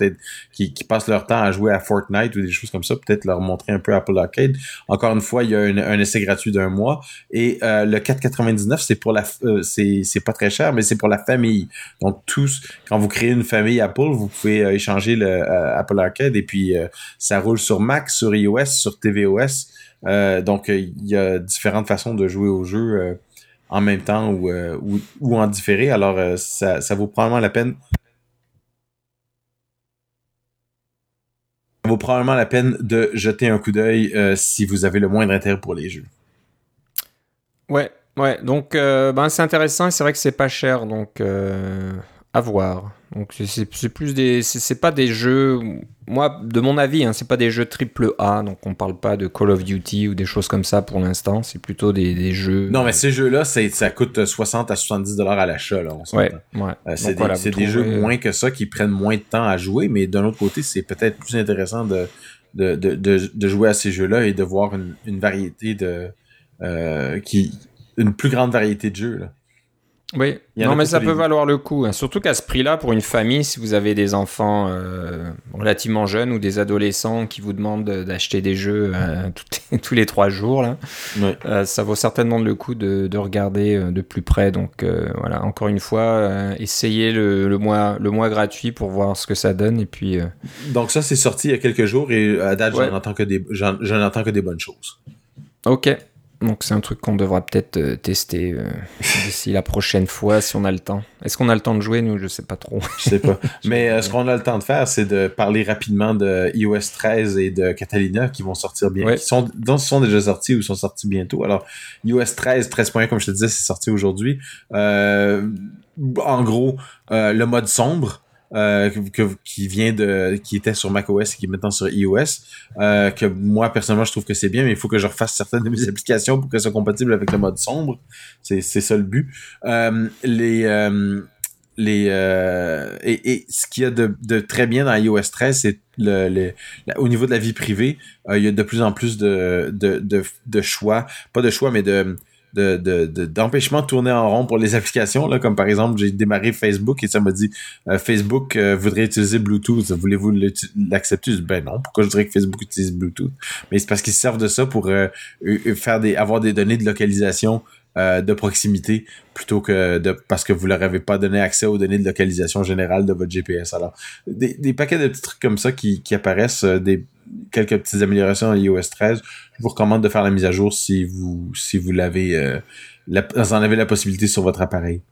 [0.52, 3.40] qui, passent leur temps à jouer à Fortnite ou des choses comme ça, peut-être leur
[3.40, 4.56] montrer un peu Apple Arcade.
[4.88, 8.96] Encore une fois, il y a un essai gratuit d'un mois et le 4,99 c'est
[8.96, 9.24] pour la,
[9.62, 11.68] c'est, c'est pas très cher, mais c'est pour la famille.
[12.00, 16.42] Donc tous, quand vous créez une famille Apple, vous pouvez échanger le Apple Arcade et
[16.42, 16.74] puis
[17.18, 19.68] ça roule sur Mac, sur iOS, sur tvOS.
[20.06, 23.14] Euh, donc, il y a différentes façons de jouer au jeu euh,
[23.68, 24.78] en même temps ou, euh,
[25.20, 25.90] ou, en différé.
[25.90, 27.76] Alors, ça, ça vaut probablement la peine.
[31.84, 35.32] Ça vaut probablement la peine de jeter un coup d'œil si vous avez le moindre
[35.32, 36.04] intérêt pour les jeux.
[37.68, 38.42] Ouais, ouais.
[38.42, 39.90] Donc, ben, c'est intéressant.
[39.90, 40.86] C'est vrai que c'est pas cher.
[40.86, 42.92] Donc, à voir.
[43.16, 45.58] Donc c'est plus des, c'est pas des jeux,
[46.06, 49.16] moi de mon avis, hein, c'est pas des jeux triple A, donc on parle pas
[49.16, 51.42] de Call of Duty ou des choses comme ça pour l'instant.
[51.42, 52.68] C'est plutôt des, des, jeux.
[52.70, 55.92] Non, mais ces jeux-là, ça coûte 60 à 70 dollars à l'achat là.
[55.92, 56.72] On ouais, ouais.
[56.86, 59.88] Euh, c'est des, des, jeux moins que ça qui prennent moins de temps à jouer,
[59.88, 62.06] mais d'un autre côté, c'est peut-être plus intéressant de
[62.54, 66.10] de, de, de, jouer à ces jeux-là et de voir une, une variété de
[66.62, 67.52] euh, qui
[67.96, 69.32] une plus grande variété de jeux là.
[70.16, 71.84] Oui, non, mais ça peut valoir le coup.
[71.86, 71.92] Hein.
[71.92, 76.32] Surtout qu'à ce prix-là, pour une famille, si vous avez des enfants euh, relativement jeunes
[76.32, 79.30] ou des adolescents qui vous demandent d'acheter des jeux euh,
[79.82, 80.76] tous les trois jours, là,
[81.44, 84.50] euh, ça vaut certainement le coup de, regarder de plus près.
[84.50, 84.84] Donc
[85.18, 89.54] voilà, encore une fois, essayez le, mois, le mois gratuit pour voir ce que ça
[89.54, 89.78] donne.
[89.78, 90.18] Et puis,
[90.68, 93.22] Donc ça, c'est sorti il y a quelques jours et à date, j'en entends, que
[93.22, 93.44] des,
[93.92, 94.98] entends que des bonnes choses.
[95.66, 95.96] Ok.
[96.40, 98.64] Donc c'est un truc qu'on devra peut-être euh, tester euh,
[99.00, 101.02] d'ici la prochaine fois si on a le temps.
[101.22, 102.16] Est-ce qu'on a le temps de jouer nous?
[102.16, 102.80] Je sais pas trop.
[102.98, 103.38] Je sais pas.
[103.64, 106.78] Mais euh, ce qu'on a le temps de faire, c'est de parler rapidement de iOS
[106.94, 110.62] 13 et de Catalina qui vont sortir bien, qui sont dont sont déjà sortis ou
[110.62, 111.44] sont sortis bientôt.
[111.44, 111.66] Alors
[112.04, 114.38] iOS 13, 13.1 comme je te disais, c'est sorti aujourd'hui.
[114.72, 116.78] en gros,
[117.10, 118.22] le mode sombre
[118.52, 118.90] euh,
[119.44, 122.24] qui vient de qui était sur macOS et qui est maintenant sur iOS
[122.80, 125.34] euh, que moi personnellement je trouve que c'est bien mais il faut que je refasse
[125.34, 127.98] certaines de mes applications pour qu'elles soient compatibles avec le mode sombre.
[128.42, 129.28] C'est c'est ça le but.
[129.64, 131.20] Euh, les euh,
[131.76, 135.58] les euh, et, et, ce qu'il y a de, de, très bien dans iOS 13
[135.58, 136.52] c'est le, le
[136.96, 137.98] au niveau de la vie privée
[138.30, 141.06] il y a de plus en plus de, de, de choix.
[141.32, 142.16] Pas de choix mais de
[142.54, 146.52] de, d'empêchement de, tourner en rond pour les applications, là, comme par exemple, j'ai démarré
[146.52, 147.50] Facebook et ça m'a dit
[147.88, 150.32] euh, Facebook euh, voudrait utiliser Bluetooth, voulez-vous
[150.90, 151.32] l'accepter?
[151.42, 153.32] Ben non, pourquoi je dirais que Facebook utilise Bluetooth?
[153.70, 155.08] Mais c'est parce qu'ils servent de ça pour euh,
[155.74, 157.62] faire des avoir des données de localisation
[157.96, 161.98] de proximité plutôt que de parce que vous leur avez pas donné accès aux données
[161.98, 163.74] de localisation générale de votre GPS.
[163.74, 163.94] Alors,
[164.28, 167.04] des, des paquets de petits trucs comme ça qui, qui apparaissent, des
[167.50, 169.22] quelques petites améliorations à iOS 13.
[169.58, 172.60] Je vous recommande de faire la mise à jour si vous si vous l'avez euh,
[173.34, 175.02] en avez la possibilité sur votre appareil.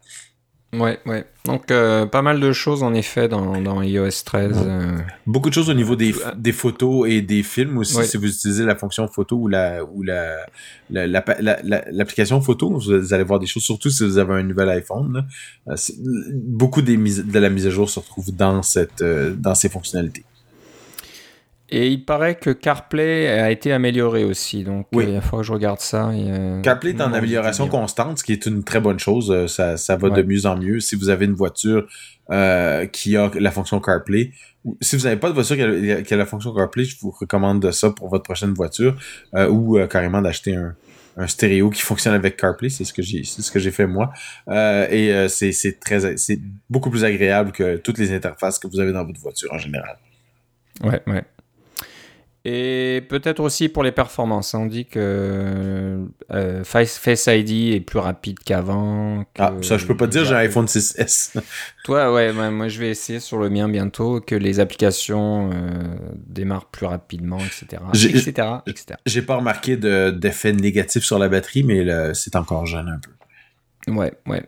[0.75, 1.25] Ouais, ouais.
[1.47, 4.53] Donc, euh, pas mal de choses en effet dans, dans iOS 13.
[4.55, 4.99] Euh.
[5.27, 8.67] Beaucoup de choses au niveau des, des photos et des films aussi, si vous utilisez
[8.67, 10.45] la fonction photo ou la ou la
[10.91, 15.27] l'application la, photo, vous allez voir des choses, surtout si vous avez un nouvel iPhone.
[16.35, 20.25] beaucoup des de la mise à jour se retrouve dans cette dans ces fonctionnalités.
[21.71, 25.05] Et il paraît que CarPlay a été amélioré aussi, donc oui.
[25.05, 26.11] Euh, il faut que je regarde ça.
[26.63, 29.31] CarPlay est en amélioration constante, ce qui est une très bonne chose.
[29.31, 30.81] Euh, ça, ça va de mieux en mieux.
[30.81, 31.87] Si vous avez une voiture
[32.31, 34.33] euh, qui a la fonction CarPlay,
[34.81, 37.91] si vous n'avez pas de voiture qui a, la fonction CarPlay, je vous recommande ça
[37.91, 38.97] pour votre prochaine voiture,
[39.35, 40.75] ou carrément d'acheter un,
[41.19, 43.87] un stéréo qui fonctionne avec CarPlay, c'est ce que j'ai, c'est ce que j'ai fait
[43.87, 44.11] moi.
[44.51, 46.41] et c'est, c'est très, c'est
[46.71, 49.99] beaucoup plus agréable que toutes les interfaces que vous avez dans votre voiture en général.
[50.83, 51.25] Ouais, ouais.
[52.45, 54.55] Et peut-être aussi pour les performances.
[54.55, 59.25] On dit que euh, Face ID est plus rapide qu'avant.
[59.39, 61.39] Ah, ça, je peux pas dire, j'ai un iPhone 6S.
[61.85, 66.71] Toi, ouais, moi je vais essayer sur le mien bientôt que les applications euh, démarrent
[66.71, 67.83] plus rapidement, etc.
[67.93, 68.99] etc., etc.
[69.05, 73.93] J'ai pas remarqué d'effet négatif sur la batterie, mais c'est encore jeune un peu.
[73.93, 74.45] Ouais, ouais.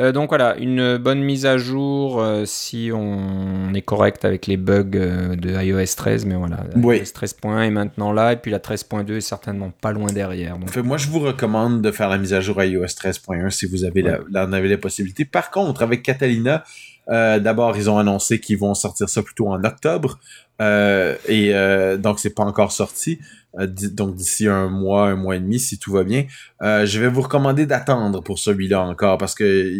[0.00, 4.56] Euh, donc voilà, une bonne mise à jour euh, si on est correct avec les
[4.56, 6.98] bugs euh, de iOS 13, mais voilà, oui.
[6.98, 10.58] iOS 13.1 est maintenant là, et puis la 13.2 est certainement pas loin derrière.
[10.58, 10.74] Donc...
[10.78, 13.84] moi, je vous recommande de faire la mise à jour à iOS 13.1 si vous
[13.84, 15.26] avez, la, en avez la possibilité.
[15.26, 16.64] Par contre, avec Catalina,
[17.06, 20.18] d'abord, ils ont annoncé qu'ils vont sortir ça plutôt en octobre.
[20.60, 21.52] Et
[21.98, 23.18] donc c'est pas encore sorti.
[23.58, 26.24] donc d'ici un mois, un mois et demi, si tout va bien,
[26.60, 29.72] je vais vous recommander d'attendre pour celui-là encore parce que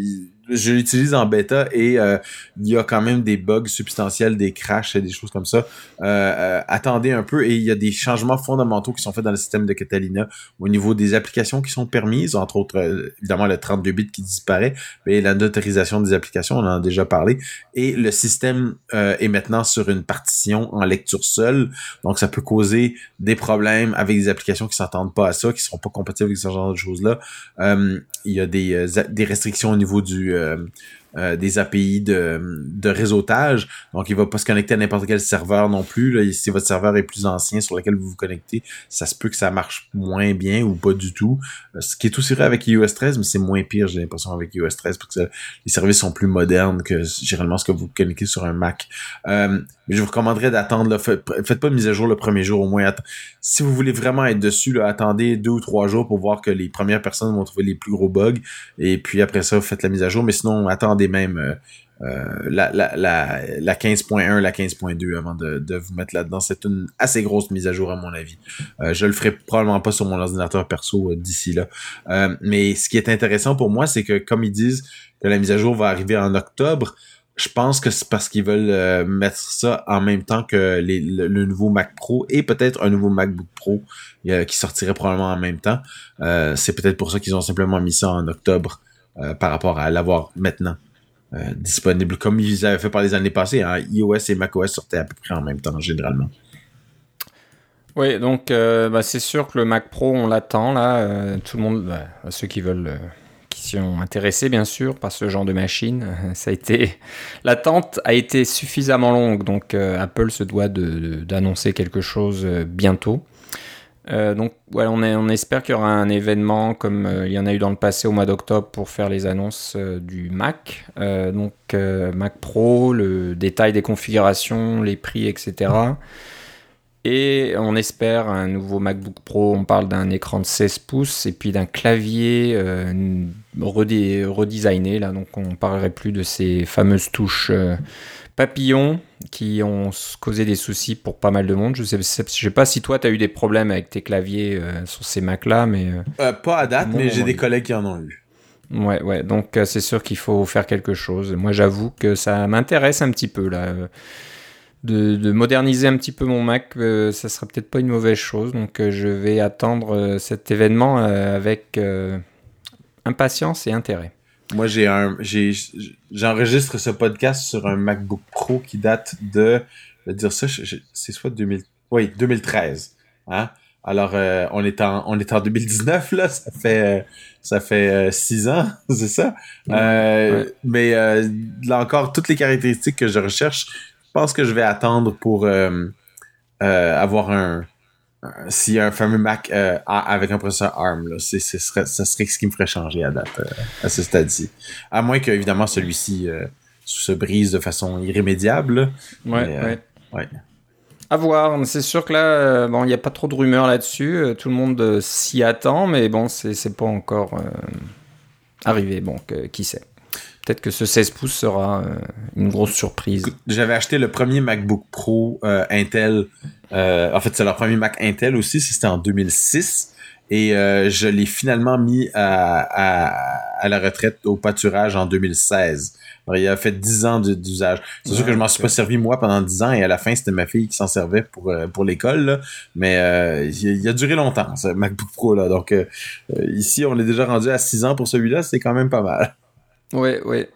[0.51, 2.19] je l'utilise en bêta et euh,
[2.61, 5.59] il y a quand même des bugs substantiels, des crashs et des choses comme ça.
[5.59, 9.25] Euh, euh, attendez un peu et il y a des changements fondamentaux qui sont faits
[9.25, 10.29] dans le système de Catalina
[10.59, 12.79] au niveau des applications qui sont permises, entre autres
[13.19, 14.75] évidemment le 32 bits qui disparaît,
[15.07, 17.39] mais la notarisation des applications, on en a déjà parlé,
[17.75, 21.71] et le système est maintenant sur une partition en lecture seule,
[22.05, 25.63] donc ça peut causer des problèmes avec des applications qui s'entendent pas à ça, qui
[25.63, 27.19] seront pas compatibles avec ce genre de choses-là.
[27.59, 30.67] il y a des, des restrictions au niveau du euh,
[31.17, 33.67] euh, des API de, réseautage.
[33.93, 36.33] Donc, il va pas se connecter à n'importe quel serveur non plus.
[36.33, 39.35] Si votre serveur est plus ancien sur lequel vous vous connectez, ça se peut que
[39.35, 41.41] ça marche moins bien ou pas du tout.
[41.75, 44.33] Euh, ce qui est aussi vrai avec iOS 13, mais c'est moins pire, j'ai l'impression,
[44.33, 45.21] avec iOS 13, parce que
[45.67, 48.89] les services sont plus modernes que généralement ce que vous connectez sur un Mac.
[49.91, 50.97] Je vous recommanderais d'attendre.
[50.99, 52.95] Faites pas de mise à jour le premier jour, au moins.
[53.41, 56.51] Si vous voulez vraiment être dessus, là, attendez deux ou trois jours pour voir que
[56.51, 58.35] les premières personnes vont trouver les plus gros bugs.
[58.79, 60.23] Et puis après ça, faites la mise à jour.
[60.23, 61.55] Mais sinon, attendez même euh,
[62.03, 66.39] euh, la, la, la, la 15.1, la 15.2 avant de, de vous mettre là-dedans.
[66.39, 68.39] C'est une assez grosse mise à jour à mon avis.
[68.81, 71.69] Euh, je le ferai probablement pas sur mon ordinateur perso d'ici là.
[72.41, 74.85] mais ce qui est intéressant pour moi, c'est que comme ils disent
[75.21, 76.95] que la mise à jour va arriver en octobre,
[77.41, 81.45] je pense que c'est parce qu'ils veulent euh, mettre ça en même temps que le,
[81.47, 83.83] nouveau Mac Pro et peut-être un nouveau MacBook Pro
[84.29, 85.79] euh, qui sortirait probablement en même temps.
[86.21, 88.81] Euh, c'est peut-être pour ça qu'ils ont simplement mis ça en octobre
[89.39, 90.77] par rapport à l'avoir maintenant
[91.57, 93.61] disponible, comme ils avaient fait par les années passées.
[93.61, 93.81] Hein.
[93.91, 96.31] iOS et macOS sortaient à peu près en même temps, généralement.
[97.97, 101.37] Oui, donc bah, c'est sûr que le Mac Pro, on l'attend là.
[101.45, 102.99] tout le monde, bah, ceux qui veulent
[103.61, 106.07] sont intéressés bien sûr par ce genre de machine.
[106.35, 106.99] Ça a été
[107.45, 113.23] l'attente a été suffisamment longue, donc euh, Apple se doit d'annoncer quelque chose euh, bientôt.
[114.11, 117.53] Euh, donc voilà, on espère qu'il y aura un événement comme il y en a
[117.53, 120.87] eu dans le passé au mois d'octobre pour faire les annonces du Mac.
[120.97, 125.71] donc Mac Pro, le détail des configurations, les prix, etc.
[127.05, 131.33] Et on espère un nouveau MacBook Pro, on parle d'un écran de 16 pouces et
[131.33, 133.25] puis d'un clavier euh,
[133.59, 134.99] redesigné.
[134.99, 137.77] Là, donc on ne parlerait plus de ces fameuses touches euh,
[138.37, 139.91] papillons qui ont
[140.21, 141.75] causé des soucis pour pas mal de monde.
[141.75, 144.85] Je sais, sais pas si toi tu as eu des problèmes avec tes claviers euh,
[144.85, 145.87] sur ces Mac là, mais.
[146.43, 148.23] pas à date, mais j'ai des collègues qui en ont eu.
[148.71, 151.33] Ouais, ouais, donc c'est sûr qu'il faut faire quelque chose.
[151.33, 153.75] Moi j'avoue que ça m'intéresse un petit peu là
[154.85, 158.53] de, moderniser un petit peu mon Mac, euh, ça sera peut-être pas une mauvaise chose.
[158.53, 161.79] Donc euh, je vais attendre euh, cet événement avec
[163.05, 164.13] impatience et intérêt.
[164.55, 165.17] Moi, j'ai un,
[166.11, 169.63] j'enregistre ce podcast sur un MacBook Pro qui date de,
[170.05, 170.47] je vais dire ça,
[170.93, 171.63] c'est soit 2000,
[171.93, 172.97] oui, 2013.
[173.29, 173.51] Hein?
[173.85, 174.13] Alors,
[174.53, 177.07] on est en, on est en 2019 là, ça fait,
[177.41, 179.37] ça fait six ans, c'est ça?
[179.69, 180.95] Mais
[181.65, 183.69] là encore, toutes les caractéristiques que je recherche
[184.13, 185.87] pense que je vais attendre pour euh,
[186.63, 187.65] euh, avoir un,
[188.49, 191.87] s'il y a un fameux Mac euh, avec un processeur ARM, là, c'est, ce serait,
[191.87, 193.41] ça serait ce qui me ferait changer à date,
[193.83, 194.51] à ce stade-ci.
[194.91, 196.29] À moins que, évidemment, celui-ci
[196.85, 198.91] se brise de façon irrémédiable.
[199.25, 199.79] Ouais,
[200.13, 200.29] ouais.
[201.09, 201.59] À voir.
[201.67, 204.35] C'est sûr que là, bon, il n'y a pas trop de rumeurs là-dessus.
[204.39, 207.41] Tout le monde s'y attend, mais bon, c'est, c'est pas encore
[208.65, 209.01] arrivé.
[209.01, 209.17] Bon,
[209.51, 209.83] qui sait.
[210.51, 211.95] Peut-être que ce 16 pouces sera euh,
[212.35, 213.25] une grosse surprise.
[213.47, 216.27] J'avais acheté le premier MacBook Pro euh, Intel.
[216.73, 218.61] Euh, en fait, c'est leur premier Mac Intel aussi.
[218.61, 219.95] C'était en 2006.
[220.33, 225.95] Et je l'ai finalement mis à, la retraite au pâturage en 2016.
[226.35, 227.81] il a fait 10 ans d'usage.
[228.05, 229.99] C'est sûr que je m'en suis pas servi moi pendant 10 ans et à la
[229.99, 232.41] fin c'était ma fille qui s'en servait pour pour l'école.
[232.77, 235.49] Mais il, a duré longtemps ce MacBook Pro là.
[235.49, 235.75] Donc
[236.47, 238.45] ici on est déjà rendu à 6 ans pour celui-là.
[238.45, 239.35] C'est quand même pas mal.
[239.93, 240.49] Ouais, ouais.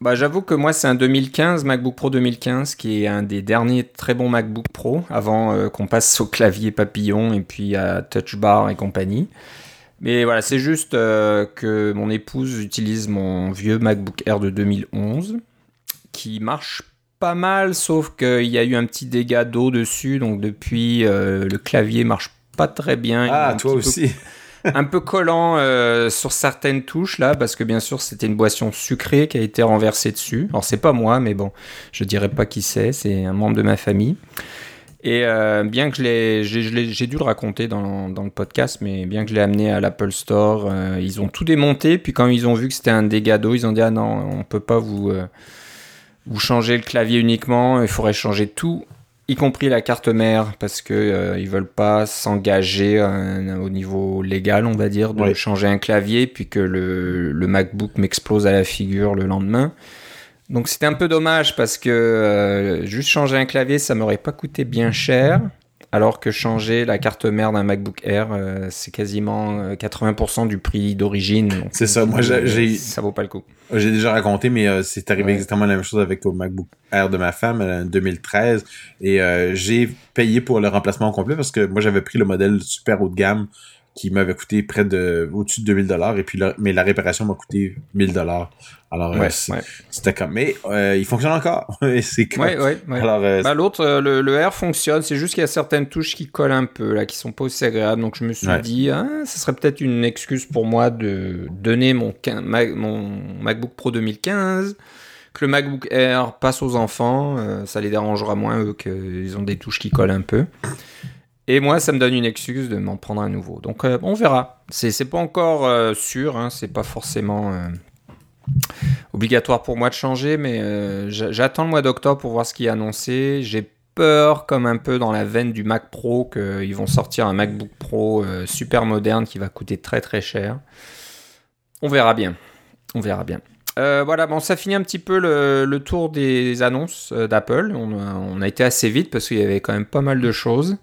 [0.00, 3.84] Bah, j'avoue que moi, c'est un 2015, MacBook Pro 2015, qui est un des derniers
[3.84, 8.36] très bons MacBook Pro, avant euh, qu'on passe au clavier papillon et puis à Touch
[8.36, 9.28] Bar et compagnie.
[10.00, 15.38] Mais voilà, c'est juste euh, que mon épouse utilise mon vieux MacBook Air de 2011,
[16.12, 16.82] qui marche
[17.20, 21.48] pas mal, sauf qu'il y a eu un petit dégât d'eau dessus, donc depuis, euh,
[21.48, 23.28] le clavier marche pas très bien.
[23.30, 24.12] Ah, toi aussi
[24.64, 28.72] un peu collant euh, sur certaines touches là, parce que bien sûr c'était une boisson
[28.72, 30.46] sucrée qui a été renversée dessus.
[30.50, 31.52] Alors c'est pas moi, mais bon,
[31.92, 34.16] je dirais pas qui c'est, c'est un membre de ma famille.
[35.02, 39.34] Et euh, bien que j'ai dû le raconter dans, le podcast, mais bien que je
[39.34, 41.98] l'ai amené à l'Apple Store, euh, ils ont tout démonté.
[41.98, 44.30] Puis quand ils ont vu que c'était un dégât d'eau, ils ont dit ah non,
[44.32, 45.12] on peut pas vous
[46.26, 48.86] vous changer le clavier uniquement, il faudrait changer tout
[49.28, 54.22] y compris la carte mère, parce que euh, ils veulent pas s'engager euh, au niveau
[54.22, 58.52] légal, on va dire, de changer un clavier, puis que le, le MacBook m'explose à
[58.52, 59.72] la figure le lendemain.
[60.50, 64.32] Donc c'était un peu dommage parce que euh, juste changer un clavier, ça m'aurait pas
[64.32, 65.40] coûté bien cher
[65.94, 70.58] alors que changer la carte mère d'un MacBook Air, euh, c'est quasiment 80% euh, du
[70.58, 71.52] prix d'origine.
[71.70, 72.74] C'est ça, moi j'ai...
[72.74, 73.44] Ça vaut pas le coup.
[73.72, 77.10] J'ai déjà raconté, mais euh, c'est arrivé exactement la même chose avec le MacBook Air
[77.10, 78.64] de ma femme en 2013.
[79.02, 79.20] Et
[79.52, 83.08] j'ai payé pour le remplacement complet parce que moi j'avais pris le modèle super haut
[83.08, 83.46] de gamme
[83.94, 87.34] qui m'avait coûté près de au-dessus de 2000 dollars et puis mais la réparation m'a
[87.34, 88.50] coûté 1000 dollars.
[88.90, 89.28] Alors euh,
[89.90, 91.78] c'était comme mais euh, il fonctionne encore.
[92.02, 92.44] c'est comme...
[92.44, 95.48] ouais, ouais, Alors euh, bah, l'autre le, le, R fonctionne, c'est juste qu'il y a
[95.48, 98.32] certaines touches qui collent un peu là qui sont pas aussi agréables donc je me
[98.32, 102.12] suis dit ah, ça serait peut-être une excuse pour moi de donner mon
[102.74, 104.76] mon MacBook Pro 2015
[105.32, 109.56] que le MacBook Air passe aux enfants, ça les dérangera moins eux qu'ils ont des
[109.56, 110.46] touches qui collent un peu.
[111.46, 113.60] Et moi, ça me donne une excuse de m'en prendre un nouveau.
[113.60, 114.64] Donc, euh, on verra.
[114.70, 117.68] C'est pas encore euh, sûr, hein, c'est pas forcément euh,
[119.12, 120.60] obligatoire pour moi de changer, mais
[121.10, 123.40] j'attends le mois d'octobre pour voir ce qui est annoncé.
[123.42, 127.34] J'ai peur, comme un peu dans la veine du Mac Pro, qu'ils vont sortir un
[127.34, 130.58] MacBook Pro super moderne qui va coûter très très cher.
[131.82, 132.34] On verra bien.
[132.94, 133.40] On verra bien.
[133.76, 137.72] voilà, bon, ça finit un petit peu le, tour des annonces d'Apple.
[137.74, 140.32] On, on, a été assez vite parce qu'il y avait quand même pas mal de
[140.32, 140.78] choses.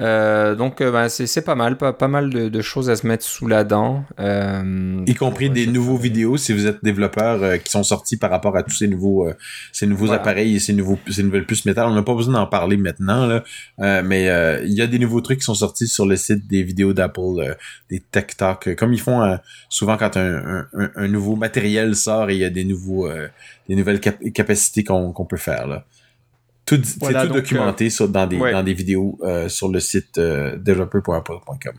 [0.00, 3.24] Euh, donc euh, bah, c'est pas mal, pas, pas mal de, choses à se mettre
[3.24, 4.04] sous la dent.
[4.20, 8.56] Euh, y compris des nouveaux vidéos si vous êtes développeur qui sont sortis par rapport
[8.56, 9.28] à tous ces nouveaux
[9.70, 11.86] ces nouveaux appareils et ces nouveaux ces nouvelles puces métal.
[11.88, 14.24] On n'a pas besoin d'en parler maintenant là, mais
[14.64, 17.56] il y a des nouveaux trucs qui sont sortis sur le site des vidéos d'Apple,
[17.90, 19.38] des Tech Talk, comme ils font
[19.68, 23.08] souvent quand un, un, nouveau matériel sort et il y a des nouveaux
[23.68, 25.84] des nouvelles capacités qu'on peut faire là
[26.68, 31.74] c'est tout documenté euh, dans, des, dans des vidéos euh, sur le site euh, developer.apple.com.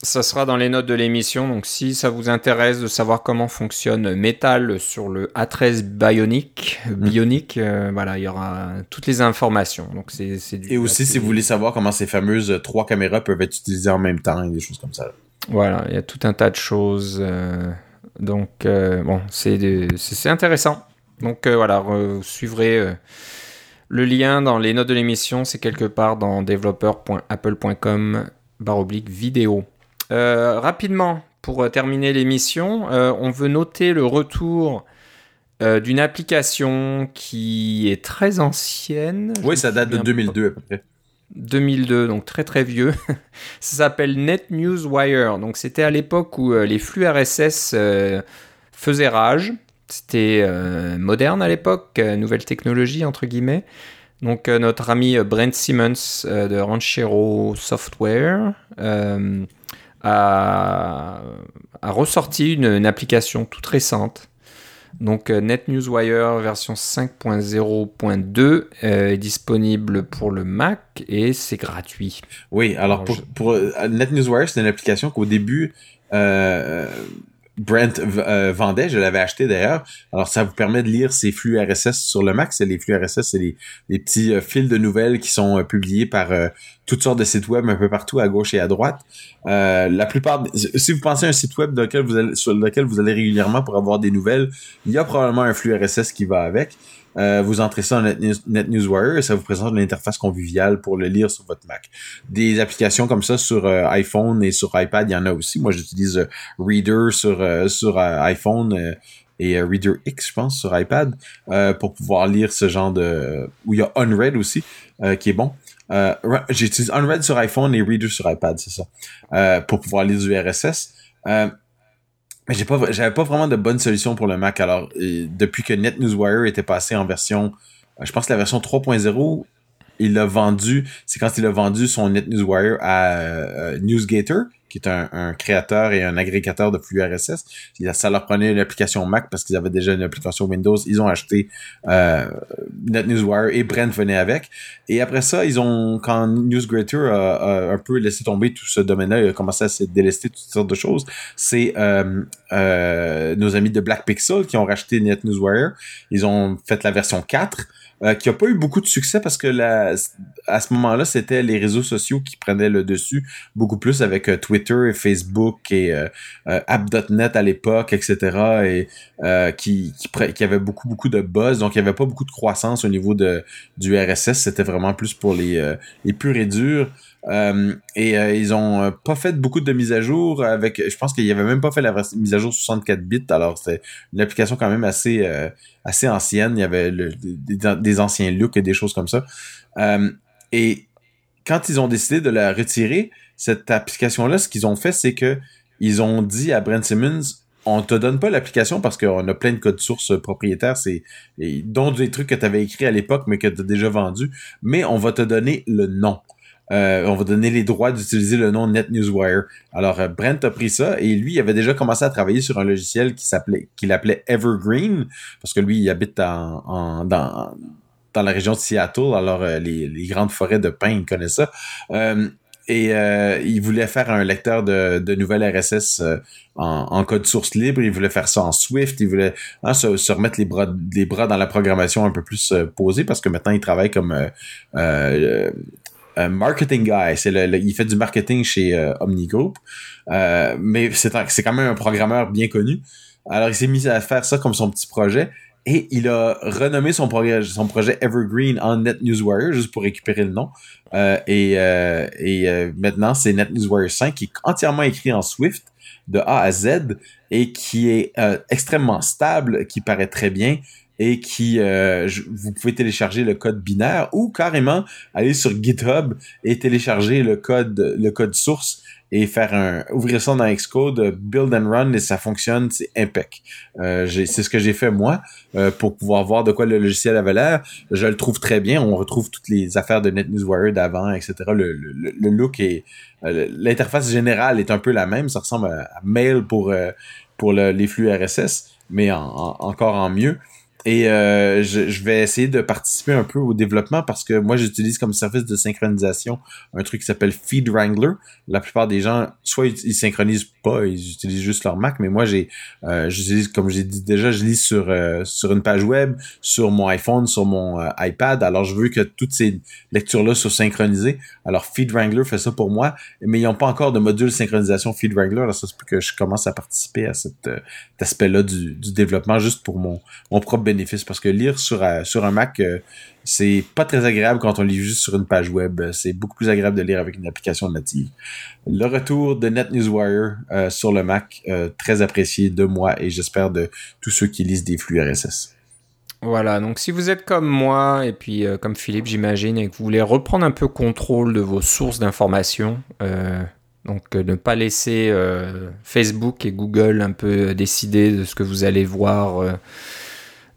[0.00, 3.48] Ça sera dans les notes de l'émission, donc si ça vous intéresse de savoir comment
[3.48, 6.80] fonctionne Metal sur le A13 Bionic.
[6.88, 7.58] Bionic,
[7.92, 9.88] voilà, il y aura toutes les informations.
[9.92, 13.56] Donc c'est, Et aussi, si vous voulez savoir comment ces fameuses trois caméras peuvent être
[13.56, 15.10] utilisées en même temps et des choses comme ça.
[15.48, 17.20] Voilà, il y a tout un tas de choses.
[18.20, 20.86] donc bon, c'est, c'est, intéressant.
[21.20, 22.96] Donc voilà, vous suivrez
[23.88, 28.28] le lien dans les notes de l'émission, c'est quelque part dans developer.apple.com
[28.66, 29.64] oblique vidéo.
[30.10, 34.84] Euh, rapidement, pour euh, terminer l'émission, euh, on veut noter le retour
[35.60, 39.34] d'une application qui est très ancienne.
[39.42, 40.84] Oui, ça date de 2002 à peu près.
[41.34, 42.94] 2002, donc très très vieux.
[43.60, 45.40] ça s'appelle NetNewsWire.
[45.40, 47.74] Donc c'était à l'époque où les flux RSS
[48.70, 49.52] faisaient rage.
[49.88, 53.64] C'était euh, moderne à l'époque, euh, nouvelle technologie entre guillemets.
[54.20, 58.52] Donc euh, notre ami Brent Simmons de Ranchero Software
[60.02, 61.20] a,
[61.82, 64.28] ressorti une, application toute récente.
[65.00, 72.20] Donc NetNewsWire version 5.0.2 est disponible pour le Mac et c'est gratuit.
[72.50, 75.72] Oui, alors, pour, pour NetNewsWire, c'est une application qu'au début
[77.58, 79.84] Brent euh, vendait, je l'avais acheté d'ailleurs.
[80.12, 82.52] Alors ça vous permet de lire ces flux RSS sur le Mac.
[82.60, 83.38] Les flux RSS, c'est
[83.88, 86.28] les, petits euh, fils de nouvelles qui sont euh, publiés par
[86.86, 89.00] toutes sortes de sites web un peu partout à gauche et à droite.
[89.44, 91.74] la plupart, si vous pensez à un site web
[92.34, 94.50] sur lequel vous allez régulièrement pour avoir des nouvelles,
[94.86, 96.76] il y a probablement un flux RSS qui va avec.
[97.16, 101.30] Euh, vous entrez ça en NetNewsWire et ça vous présente l'interface conviviale pour le lire
[101.30, 101.90] sur votre Mac.
[102.28, 105.60] Des applications comme ça sur euh, iPhone et sur iPad, il y en a aussi.
[105.60, 106.28] Moi, j'utilise euh,
[106.58, 108.96] Reader sur, sur iPhone
[109.38, 111.14] et Reader X, je pense, sur iPad,
[111.78, 113.48] pour pouvoir lire ce genre de...
[113.66, 114.64] Où il y a Unread aussi,
[115.20, 115.52] qui est bon.
[116.48, 120.94] J'utilise Unread sur iPhone et Reader sur iPad, c'est ça, pour pouvoir lire du RSS.
[122.48, 124.60] Mais j'ai pas, j'avais pas vraiment de bonne solution pour le Mac.
[124.60, 127.52] Alors, depuis que NetNewsWire était passé en version,
[128.00, 129.44] je pense que la version 3.0,
[129.98, 134.88] il a vendu, c'est quand il a vendu son NetNewsWire à euh, NewsGator, qui est
[134.88, 137.44] un, créateur et un agrégateur de flux RSS.
[137.92, 140.76] Ça leur prenait une application Mac parce qu'ils avaient déjà une application Windows.
[140.86, 141.48] Ils ont acheté
[141.86, 142.28] euh,
[142.88, 144.50] NetNewsWire et Brent venait avec.
[144.88, 149.20] Et après ça, ils ont quand NewsGrator a, un peu laissé tomber tout ce domaine-là,
[149.22, 151.04] il a commencé à se délester toutes sortes de choses.
[151.36, 155.72] C'est euh, euh, nos amis de Black Pixel qui ont racheté NetNewsWire.
[156.10, 157.66] Ils ont fait la version 4.
[158.04, 159.48] Euh, qui a pas eu beaucoup de succès parce que
[160.46, 164.57] à ce moment-là, c'était les réseaux sociaux qui prenaient le dessus beaucoup plus avec Twitter
[164.58, 165.94] Twitter et Facebook et
[166.46, 168.38] App.net à l'époque, etc.
[168.64, 169.92] et qui,
[170.34, 172.88] qui, avait beaucoup beaucoup de buzz, donc il y avait pas beaucoup de croissance au
[172.88, 174.32] niveau du RSS.
[174.32, 175.78] C'était vraiment plus pour les
[176.18, 176.88] purs et durs.
[177.26, 180.80] Euh, et euh, ils ont euh, pas fait beaucoup de mises à jour avec.
[180.88, 183.26] Je pense qu'il y avait même pas fait la mise à jour 64 bits.
[183.30, 183.82] Alors c'est
[184.12, 185.26] une application quand même assez
[185.84, 186.56] assez ancienne.
[186.56, 189.24] Il y avait des, anciens looks et des choses comme ça.
[190.52, 190.84] et
[191.46, 195.38] quand ils ont décidé de la retirer, cette application-là, ce qu'ils ont fait, c'est que
[195.80, 197.22] ils ont dit à Brent Simmons,
[197.64, 201.04] on te donne pas l'application parce qu'on a plein de codes sources propriétaires, c'est
[201.38, 204.30] dont des trucs que tu avais écrits à l'époque mais que tu as déjà vendu,
[204.62, 206.18] mais on va te donner le nom.
[206.70, 209.44] Euh, on va donner les droits d'utiliser le nom NetNewsWire.
[209.72, 212.58] Alors euh, Brent a pris ça et lui il avait déjà commencé à travailler sur
[212.58, 215.06] un logiciel qui s'appelait qu'il appelait Evergreen
[215.40, 217.54] parce que lui il habite en, dans
[218.14, 221.50] dans la région de Seattle, alors euh, les, grandes forêts de pins, il connaît ça.
[222.68, 222.90] Et
[223.44, 226.02] il voulait faire un lecteur de, de nouvelles RSS
[226.54, 227.82] en, code source libre.
[227.82, 229.00] Il voulait faire ça en Swift.
[229.00, 232.52] Il voulait hein, se, remettre les bras, les bras dans la programmation un peu plus
[232.76, 234.14] posée parce que maintenant il travaille comme
[236.28, 237.16] marketing guy.
[237.16, 239.56] C'est le, il fait du marketing chez euh, Omni Group,
[240.10, 242.80] euh, mais c'est c'est quand même un programmeur bien connu.
[243.30, 245.30] Alors il s'est mis à faire ça comme son petit projet
[245.68, 250.30] et il a renommé son projet, son projet Evergreen en NetNewsWire juste pour récupérer le
[250.30, 250.48] nom.
[250.94, 255.64] Euh, et et maintenant c'est NetNewsWire 5 qui est entièrement écrit en Swift
[256.06, 256.96] de A à Z
[257.30, 258.12] et qui est
[258.48, 260.56] extrêmement stable, qui paraît très bien
[260.98, 266.14] et qui euh, vous pouvez télécharger le code binaire ou carrément aller sur GitHub
[266.44, 271.54] et télécharger le code le code source et faire un ouvrir ça dans Xcode, build
[271.54, 273.42] and run et ça fonctionne, c'est impec.
[273.80, 275.22] Euh, c'est ce que j'ai fait moi
[275.54, 277.62] euh, pour pouvoir voir de quoi le logiciel avait l'air.
[277.90, 278.82] Je le trouve très bien.
[278.82, 281.34] On retrouve toutes les affaires de NetNewsWire d'avant, etc.
[281.48, 282.84] Le, le, le, look et
[283.24, 285.28] euh, l'interface générale est un peu la même.
[285.28, 286.74] Ça ressemble à, Mail pour
[287.36, 290.38] pour les flux RSS, mais encore en mieux.
[290.84, 294.56] Et euh, je, je, vais essayer de participer un peu au développement parce que moi,
[294.56, 296.38] j'utilise comme service de synchronisation
[296.72, 298.12] un truc qui s'appelle Feed Wrangler.
[298.46, 302.24] La plupart des gens, soit ils, synchronisent pas, ils utilisent juste leur Mac, mais moi,
[302.24, 302.48] j'ai,
[302.84, 306.70] euh, j'utilise, comme j'ai dit déjà, je lis sur euh, sur une page web, sur
[306.70, 308.44] mon iPhone, sur mon euh, iPad.
[308.44, 309.60] Alors, je veux que toutes ces
[309.90, 311.18] lectures-là soient synchronisées.
[311.44, 314.92] Alors, Feed Wrangler fait ça pour moi, mais ils n'ont pas encore de module synchronisation
[314.92, 315.42] Feed Wrangler.
[315.42, 317.50] Alors, ça c'est que je commence à participer à cet,
[318.00, 320.00] aspect-là du, du développement juste pour mon
[320.30, 322.78] mon propre bénéfice parce que lire sur, euh, sur un Mac, euh,
[323.24, 325.80] c'est pas très agréable quand on lit juste sur une page web.
[325.92, 328.08] C'est beaucoup plus agréable de lire avec une application native.
[328.66, 331.42] Le retour de NetNewsWire euh, sur le Mac,
[331.78, 335.54] très apprécié de moi et j'espère de tous ceux qui lisent des flux RSS.
[336.20, 339.84] Voilà, donc si vous êtes comme moi et puis comme Philippe, j'imagine, et que vous
[339.84, 342.82] voulez reprendre un peu contrôle de vos sources d'informations,
[343.84, 345.14] donc ne pas laisser
[345.84, 349.58] Facebook et Google un peu décider de ce que vous allez voir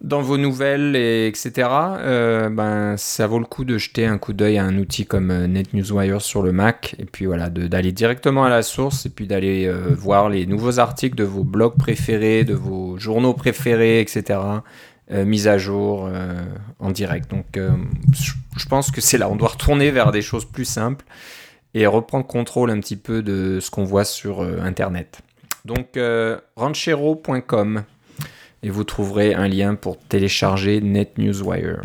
[0.01, 4.33] dans vos nouvelles, et etc., euh, ben, ça vaut le coup de jeter un coup
[4.33, 8.43] d'œil à un outil comme euh, NetNewsWire sur le Mac, et puis voilà, d'aller directement
[8.43, 12.43] à la source, et puis d'aller euh, voir les nouveaux articles de vos blogs préférés,
[12.43, 14.39] de vos journaux préférés, etc.,
[15.25, 16.09] mis à jour
[16.79, 17.29] en direct.
[17.29, 17.59] Donc
[18.55, 21.03] je pense que c'est là, on doit retourner vers des choses plus simples
[21.73, 25.19] et reprendre contrôle un petit peu de ce qu'on voit sur Internet.
[25.65, 25.99] Donc
[26.55, 27.83] ranchero.com
[28.63, 31.81] et vous trouverez un lien pour télécharger NetNewsWire.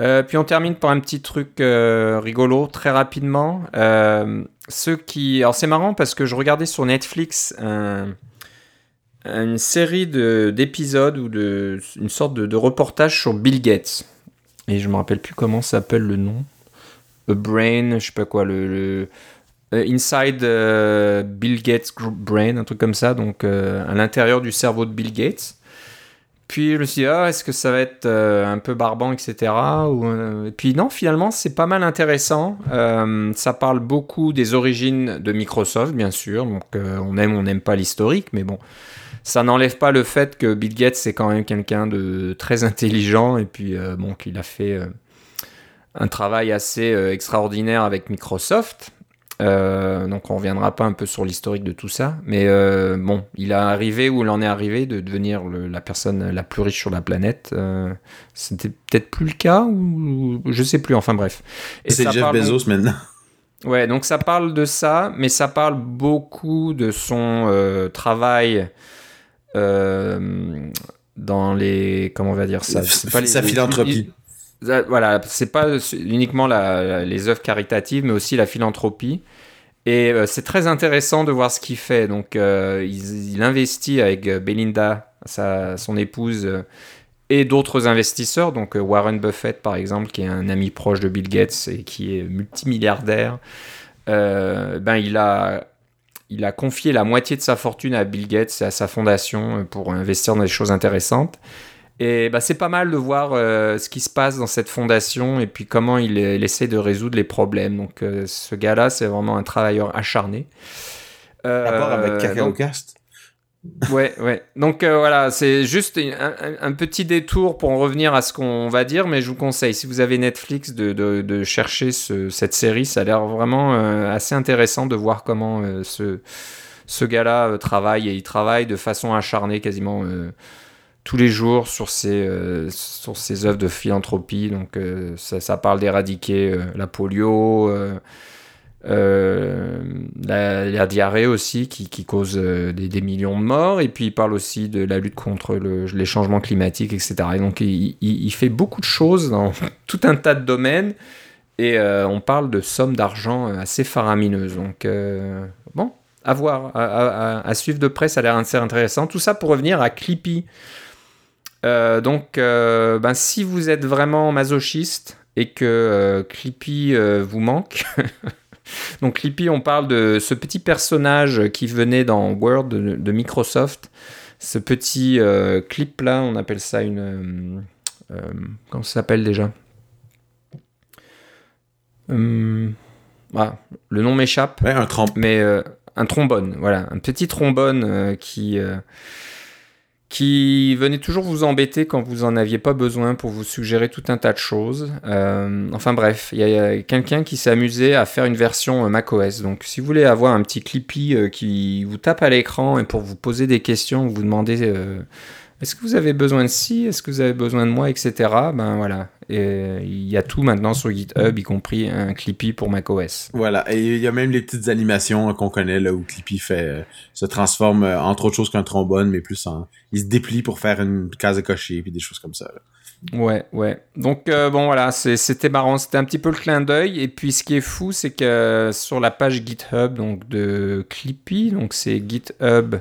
[0.00, 3.64] Euh, puis on termine par un petit truc euh, rigolo très rapidement.
[3.76, 7.54] Euh, ceux qui, alors c'est marrant parce que je regardais sur Netflix
[9.26, 14.04] une série d'épisodes ou de une sorte de, reportage sur Bill Gates
[14.66, 16.44] et je me rappelle plus comment s'appelle le nom.
[17.28, 19.08] A Brain, je sais pas quoi le,
[19.72, 20.38] Inside
[21.26, 25.12] Bill Gates Group Brain, un truc comme ça, donc à l'intérieur du cerveau de Bill
[25.12, 25.59] Gates.
[26.50, 29.12] Puis je me suis dit, ah, est-ce que ça va être euh, un peu barbant,
[29.12, 29.52] etc.
[29.86, 32.58] Ou, euh, Et puis non, finalement, c'est pas mal intéressant.
[32.72, 36.44] Euh, ça parle beaucoup des origines de Microsoft, bien sûr.
[36.46, 38.58] Donc on aime on n'aime pas l'historique, mais bon,
[39.22, 43.36] ça n'enlève pas le fait que Bill Gates, c'est quand même quelqu'un de très intelligent
[43.36, 44.80] et puis bon, qu'il a fait
[45.94, 48.90] un travail assez extraordinaire avec Microsoft.
[49.40, 53.24] Euh, donc on reviendra pas un peu sur l'historique de tout ça, mais euh, bon,
[53.36, 56.78] il a arrivé où il en est arrivé de devenir la personne la plus riche
[56.78, 57.50] sur la planète.
[57.52, 57.92] Euh,
[58.34, 60.94] c'était peut-être plus le cas ou je sais plus.
[60.94, 61.42] Enfin bref.
[61.86, 62.94] C'est Jeff Bezos maintenant.
[63.64, 68.68] Ouais, donc ça parle de ça, mais ça parle beaucoup de son travail
[69.54, 72.82] dans les comment on va dire ça.
[73.10, 74.10] Pas sa philanthropie
[74.62, 79.22] voilà, c'est pas uniquement les œuvres caritatives, mais aussi la philanthropie.
[79.86, 82.06] Et c'est très intéressant de voir ce qu'il fait.
[82.06, 86.64] Donc, il, il, investit avec Belinda, sa, son épouse,
[87.30, 88.52] et d'autres investisseurs.
[88.52, 92.18] Donc, Warren Buffett, par exemple, qui est un ami proche de Bill Gates et qui
[92.18, 93.38] est multimilliardaire.
[94.06, 95.66] ben, il a
[96.30, 99.66] il a confié la moitié de sa fortune à Bill Gates et à sa fondation
[99.68, 101.38] pour investir dans des choses intéressantes.
[102.02, 105.38] Et bah, c'est pas mal de voir euh, ce qui se passe dans cette fondation
[105.38, 107.76] et puis comment il, essaie de résoudre les problèmes.
[107.76, 110.48] Donc euh, ce gars-là, c'est vraiment un travailleur acharné.
[111.44, 112.96] Euh, Rapport avec Cacao Cast
[113.92, 114.42] ouais, ouais.
[114.56, 119.06] Donc voilà, c'est juste un, petit détour pour en revenir à ce qu'on va dire,
[119.06, 122.86] mais je vous conseille, si vous avez Netflix, de, de, chercher cette série.
[122.86, 123.74] Ça a l'air vraiment
[124.10, 126.20] assez intéressant de voir comment ce,
[126.86, 130.04] ce gars-là travaille, et il travaille de façon acharnée quasiment
[131.04, 134.50] tous les jours sur ces, euh, sur ces œuvres de philanthropie.
[134.50, 137.72] Donc euh, ça, parle d'éradiquer euh, la polio,
[138.84, 143.80] la, diarrhée aussi qui, qui cause des, des, millions de morts.
[143.80, 147.14] Et puis il parle aussi de la lutte contre le, les changements climatiques, etc.
[147.34, 149.52] Et donc il, il, fait beaucoup de choses dans
[149.86, 150.94] tout un tas de domaines.
[151.58, 154.56] Et on parle de sommes d'argent assez faramineuses.
[154.56, 154.88] Donc
[155.74, 155.92] bon,
[156.24, 159.06] à voir, à, à, à, suivre de près, ça a l'air assez intéressant.
[159.06, 160.46] Tout ça pour revenir à Clippy.
[161.64, 167.84] Euh, donc, euh, ben, si vous êtes vraiment masochiste et que euh, Clippy vous manque,
[169.02, 173.90] donc Clippy, on parle de ce petit personnage qui venait dans Word de, Microsoft.
[174.38, 175.20] Ce petit
[175.68, 177.64] clip là, on appelle ça une.
[178.70, 179.52] comment ça s'appelle déjà?
[182.08, 182.72] Hum,
[183.36, 183.58] ah,
[183.90, 184.62] Le nom m'échappe.
[184.64, 185.42] un Mais
[185.94, 186.86] un trombone, voilà.
[186.90, 188.58] Un petit trombone qui
[190.10, 194.02] qui venait toujours vous embêter quand vous en aviez pas besoin pour vous suggérer tout
[194.08, 194.92] un tas de choses.
[195.06, 198.88] Euh, enfin bref, il y a quelqu'un qui s'est amusé à faire une version euh,
[198.88, 199.40] macOS.
[199.40, 202.84] Donc si vous voulez avoir un petit Clippy euh, qui vous tape à l'écran et
[202.84, 204.74] pour vous poser des questions, vous demandez
[205.60, 208.12] est-ce que vous avez besoin de ci, est-ce que vous avez besoin de moi, etc.
[208.54, 212.70] Ben voilà, et il y a tout maintenant sur GitHub, y compris un Clippy pour
[212.70, 213.30] macOS.
[213.34, 216.66] Voilà, et il y a même les petites animations qu'on connaît là où Clippy fait
[216.66, 216.82] euh,
[217.12, 220.58] se transforme euh, entre autres choses qu'un trombone, mais plus en il se déplie pour
[220.58, 222.50] faire une case à cocher puis des choses comme ça.
[223.12, 223.82] Ouais, ouais.
[223.96, 227.00] Donc euh, bon voilà, c'était marrant, c'était un petit peu le clin d'œil.
[227.00, 231.50] Et puis ce qui est fou, c'est que sur la page GitHub donc de Clippy,
[231.50, 232.76] donc c'est GitHub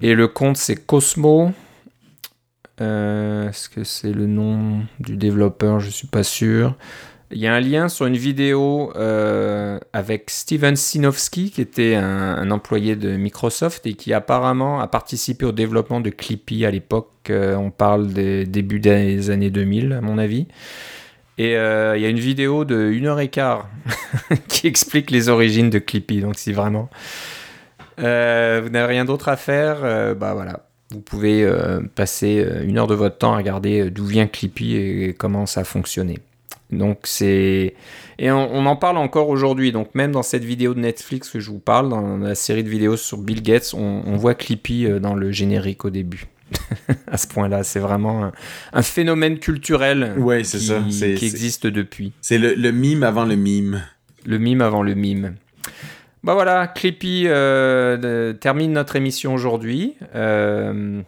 [0.00, 1.52] et le compte c'est Cosmo
[2.80, 5.80] euh, est-ce que c'est le nom du développeur?
[5.80, 6.76] Je suis pas sûr.
[7.30, 12.50] Il y a un lien sur une vidéo euh, avec Steven Sinofsky, qui était un,
[12.50, 17.10] employé de Microsoft et qui apparemment a participé au développement de Clippy à l'époque.
[17.28, 20.46] Euh, on parle des débuts des années 2000, à mon avis.
[21.36, 23.68] Et il y a une vidéo de 1 heure et quart
[24.48, 26.20] qui explique les origines de Clippy.
[26.20, 26.88] Donc si vraiment
[27.96, 29.82] vous n'avez rien d'autre à faire,
[30.16, 33.90] bah voilà, vous pouvez euh, passer euh, une heure de votre temps à regarder euh,
[33.90, 36.18] d'où vient Clippy et comment ça a fonctionné.
[36.70, 37.74] Donc c'est
[38.18, 39.72] et on, en parle encore aujourd'hui.
[39.72, 42.68] Donc même dans cette vidéo de Netflix que je vous parle, dans la série de
[42.68, 46.26] vidéos sur Bill Gates, on, voit Clippy dans le générique au début.
[47.06, 48.30] à ce point-là, c'est vraiment
[48.74, 50.82] un, phénomène culturel ouais, qui, ça.
[50.90, 52.12] qui existe depuis.
[52.20, 53.82] C'est le, le mime avant le mime.
[54.26, 55.36] Le mime avant le mime.
[56.24, 59.94] Bah voilà, Clippy euh, termine notre émission aujourd'hui.
[60.14, 61.00] Euh,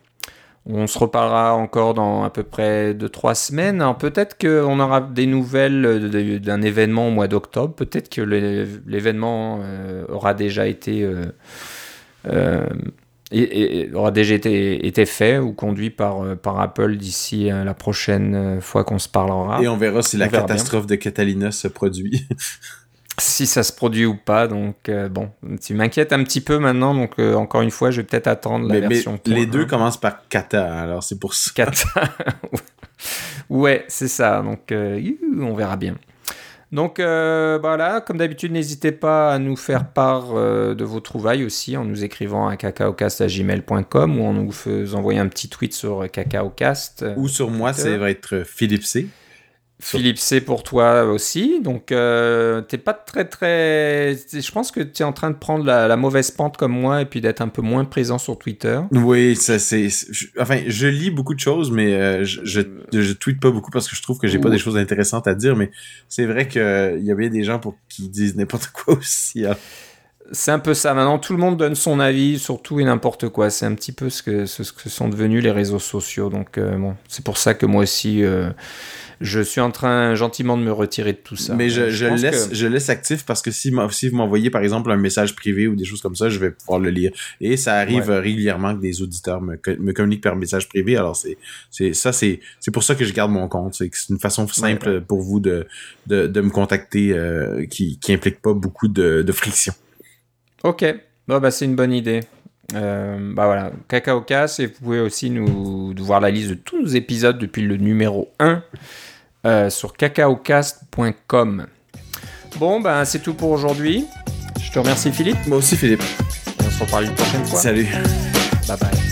[0.67, 3.85] on se reparlera encore dans à peu près 2-3 semaines.
[3.99, 7.75] peut-être qu'on aura des nouvelles d'un événement au mois d'octobre.
[7.75, 11.09] Peut-être que l'événement euh, aura déjà été
[13.95, 19.09] aura déjà été, fait ou conduit par, par Apple d'ici la prochaine fois qu'on se
[19.09, 19.63] parlera.
[19.63, 22.29] Et on verra si la catastrophe de Catalina se produit.
[23.21, 24.49] si ça se produit ou pas.
[24.49, 25.31] Donc, euh, bon,
[25.62, 26.95] tu m'inquiètes un petit peu maintenant.
[26.95, 29.18] Donc, euh, encore une fois, je vais peut-être attendre la version.
[29.27, 31.51] Mais les deux commencent par kata, alors c'est pour ça.
[31.55, 31.89] Kata.
[33.51, 34.43] ouais, c'est ça.
[34.43, 35.01] Donc, euh,
[35.41, 35.97] on verra bien.
[36.73, 41.85] Donc voilà, comme d'habitude, n'hésitez pas à nous faire part de vos trouvailles aussi en
[41.85, 44.53] nous écrivant à cacaocast.gmail.com ou en nous
[44.95, 47.05] envoyant un petit tweet sur cacaocast.
[47.16, 49.09] Ou sur moi, ça va être Philippe C.
[49.81, 51.61] Philippe, c'est pour toi aussi.
[51.62, 54.14] Donc, euh, t'es pas très, très.
[54.14, 57.07] Je pense que tu es en train de prendre la, mauvaise pente comme moi et
[57.07, 58.78] puis d'être un peu moins présent sur Twitter.
[58.93, 59.89] Oui, ça c'est.
[60.39, 62.61] Enfin, je lis beaucoup de choses, mais euh, je, je,
[62.93, 65.35] je, tweete pas beaucoup parce que je trouve que j'ai pas des choses intéressantes à
[65.35, 65.57] dire.
[65.57, 65.70] Mais
[66.09, 69.47] c'est vrai qu'il y a bien des gens pour qui disent n'importe quoi aussi.
[69.47, 69.57] Hein.
[70.33, 70.93] c'est un peu ça.
[70.93, 73.49] Maintenant, tout le monde donne son avis sur tout et n'importe quoi.
[73.49, 76.28] C'est un petit peu ce que, ce, que sont devenus les réseaux sociaux.
[76.28, 78.51] Donc, euh, bon, c'est pour ça que moi aussi, euh,
[79.21, 81.55] je suis en train gentiment de me retirer de tout ça.
[81.55, 84.91] Mais je, je, laisse, je laisse actif parce que si, si vous m'envoyez par exemple
[84.91, 87.12] un message privé ou des choses comme ça, je vais pouvoir le lire.
[87.40, 90.97] Et ça arrive régulièrement que des auditeurs me, me communiquent par message privé.
[90.97, 91.36] Alors c'est,
[91.70, 93.74] c'est ça, c'est, c'est pour ça que je garde mon compte.
[93.74, 95.66] C'est une façon simple pour vous de,
[96.07, 99.74] de, de me contacter euh, qui, qui implique pas beaucoup de, de friction.
[100.65, 100.85] Ok,
[101.28, 102.20] bon, bah, c'est une bonne idée.
[102.74, 106.81] Euh, bah voilà, Cacao Cast, et vous pouvez aussi nous, voir la liste de tous
[106.81, 108.62] nos épisodes depuis le numéro 1
[109.47, 111.67] euh, sur cacaocast.com.
[112.57, 114.07] Bon, ben c'est tout pour aujourd'hui.
[114.62, 115.47] Je te remercie Philippe.
[115.47, 116.03] Moi aussi Philippe.
[116.61, 117.61] on se reparle une prochaine fois.
[117.61, 117.89] Salut.
[118.69, 119.10] Bye bye.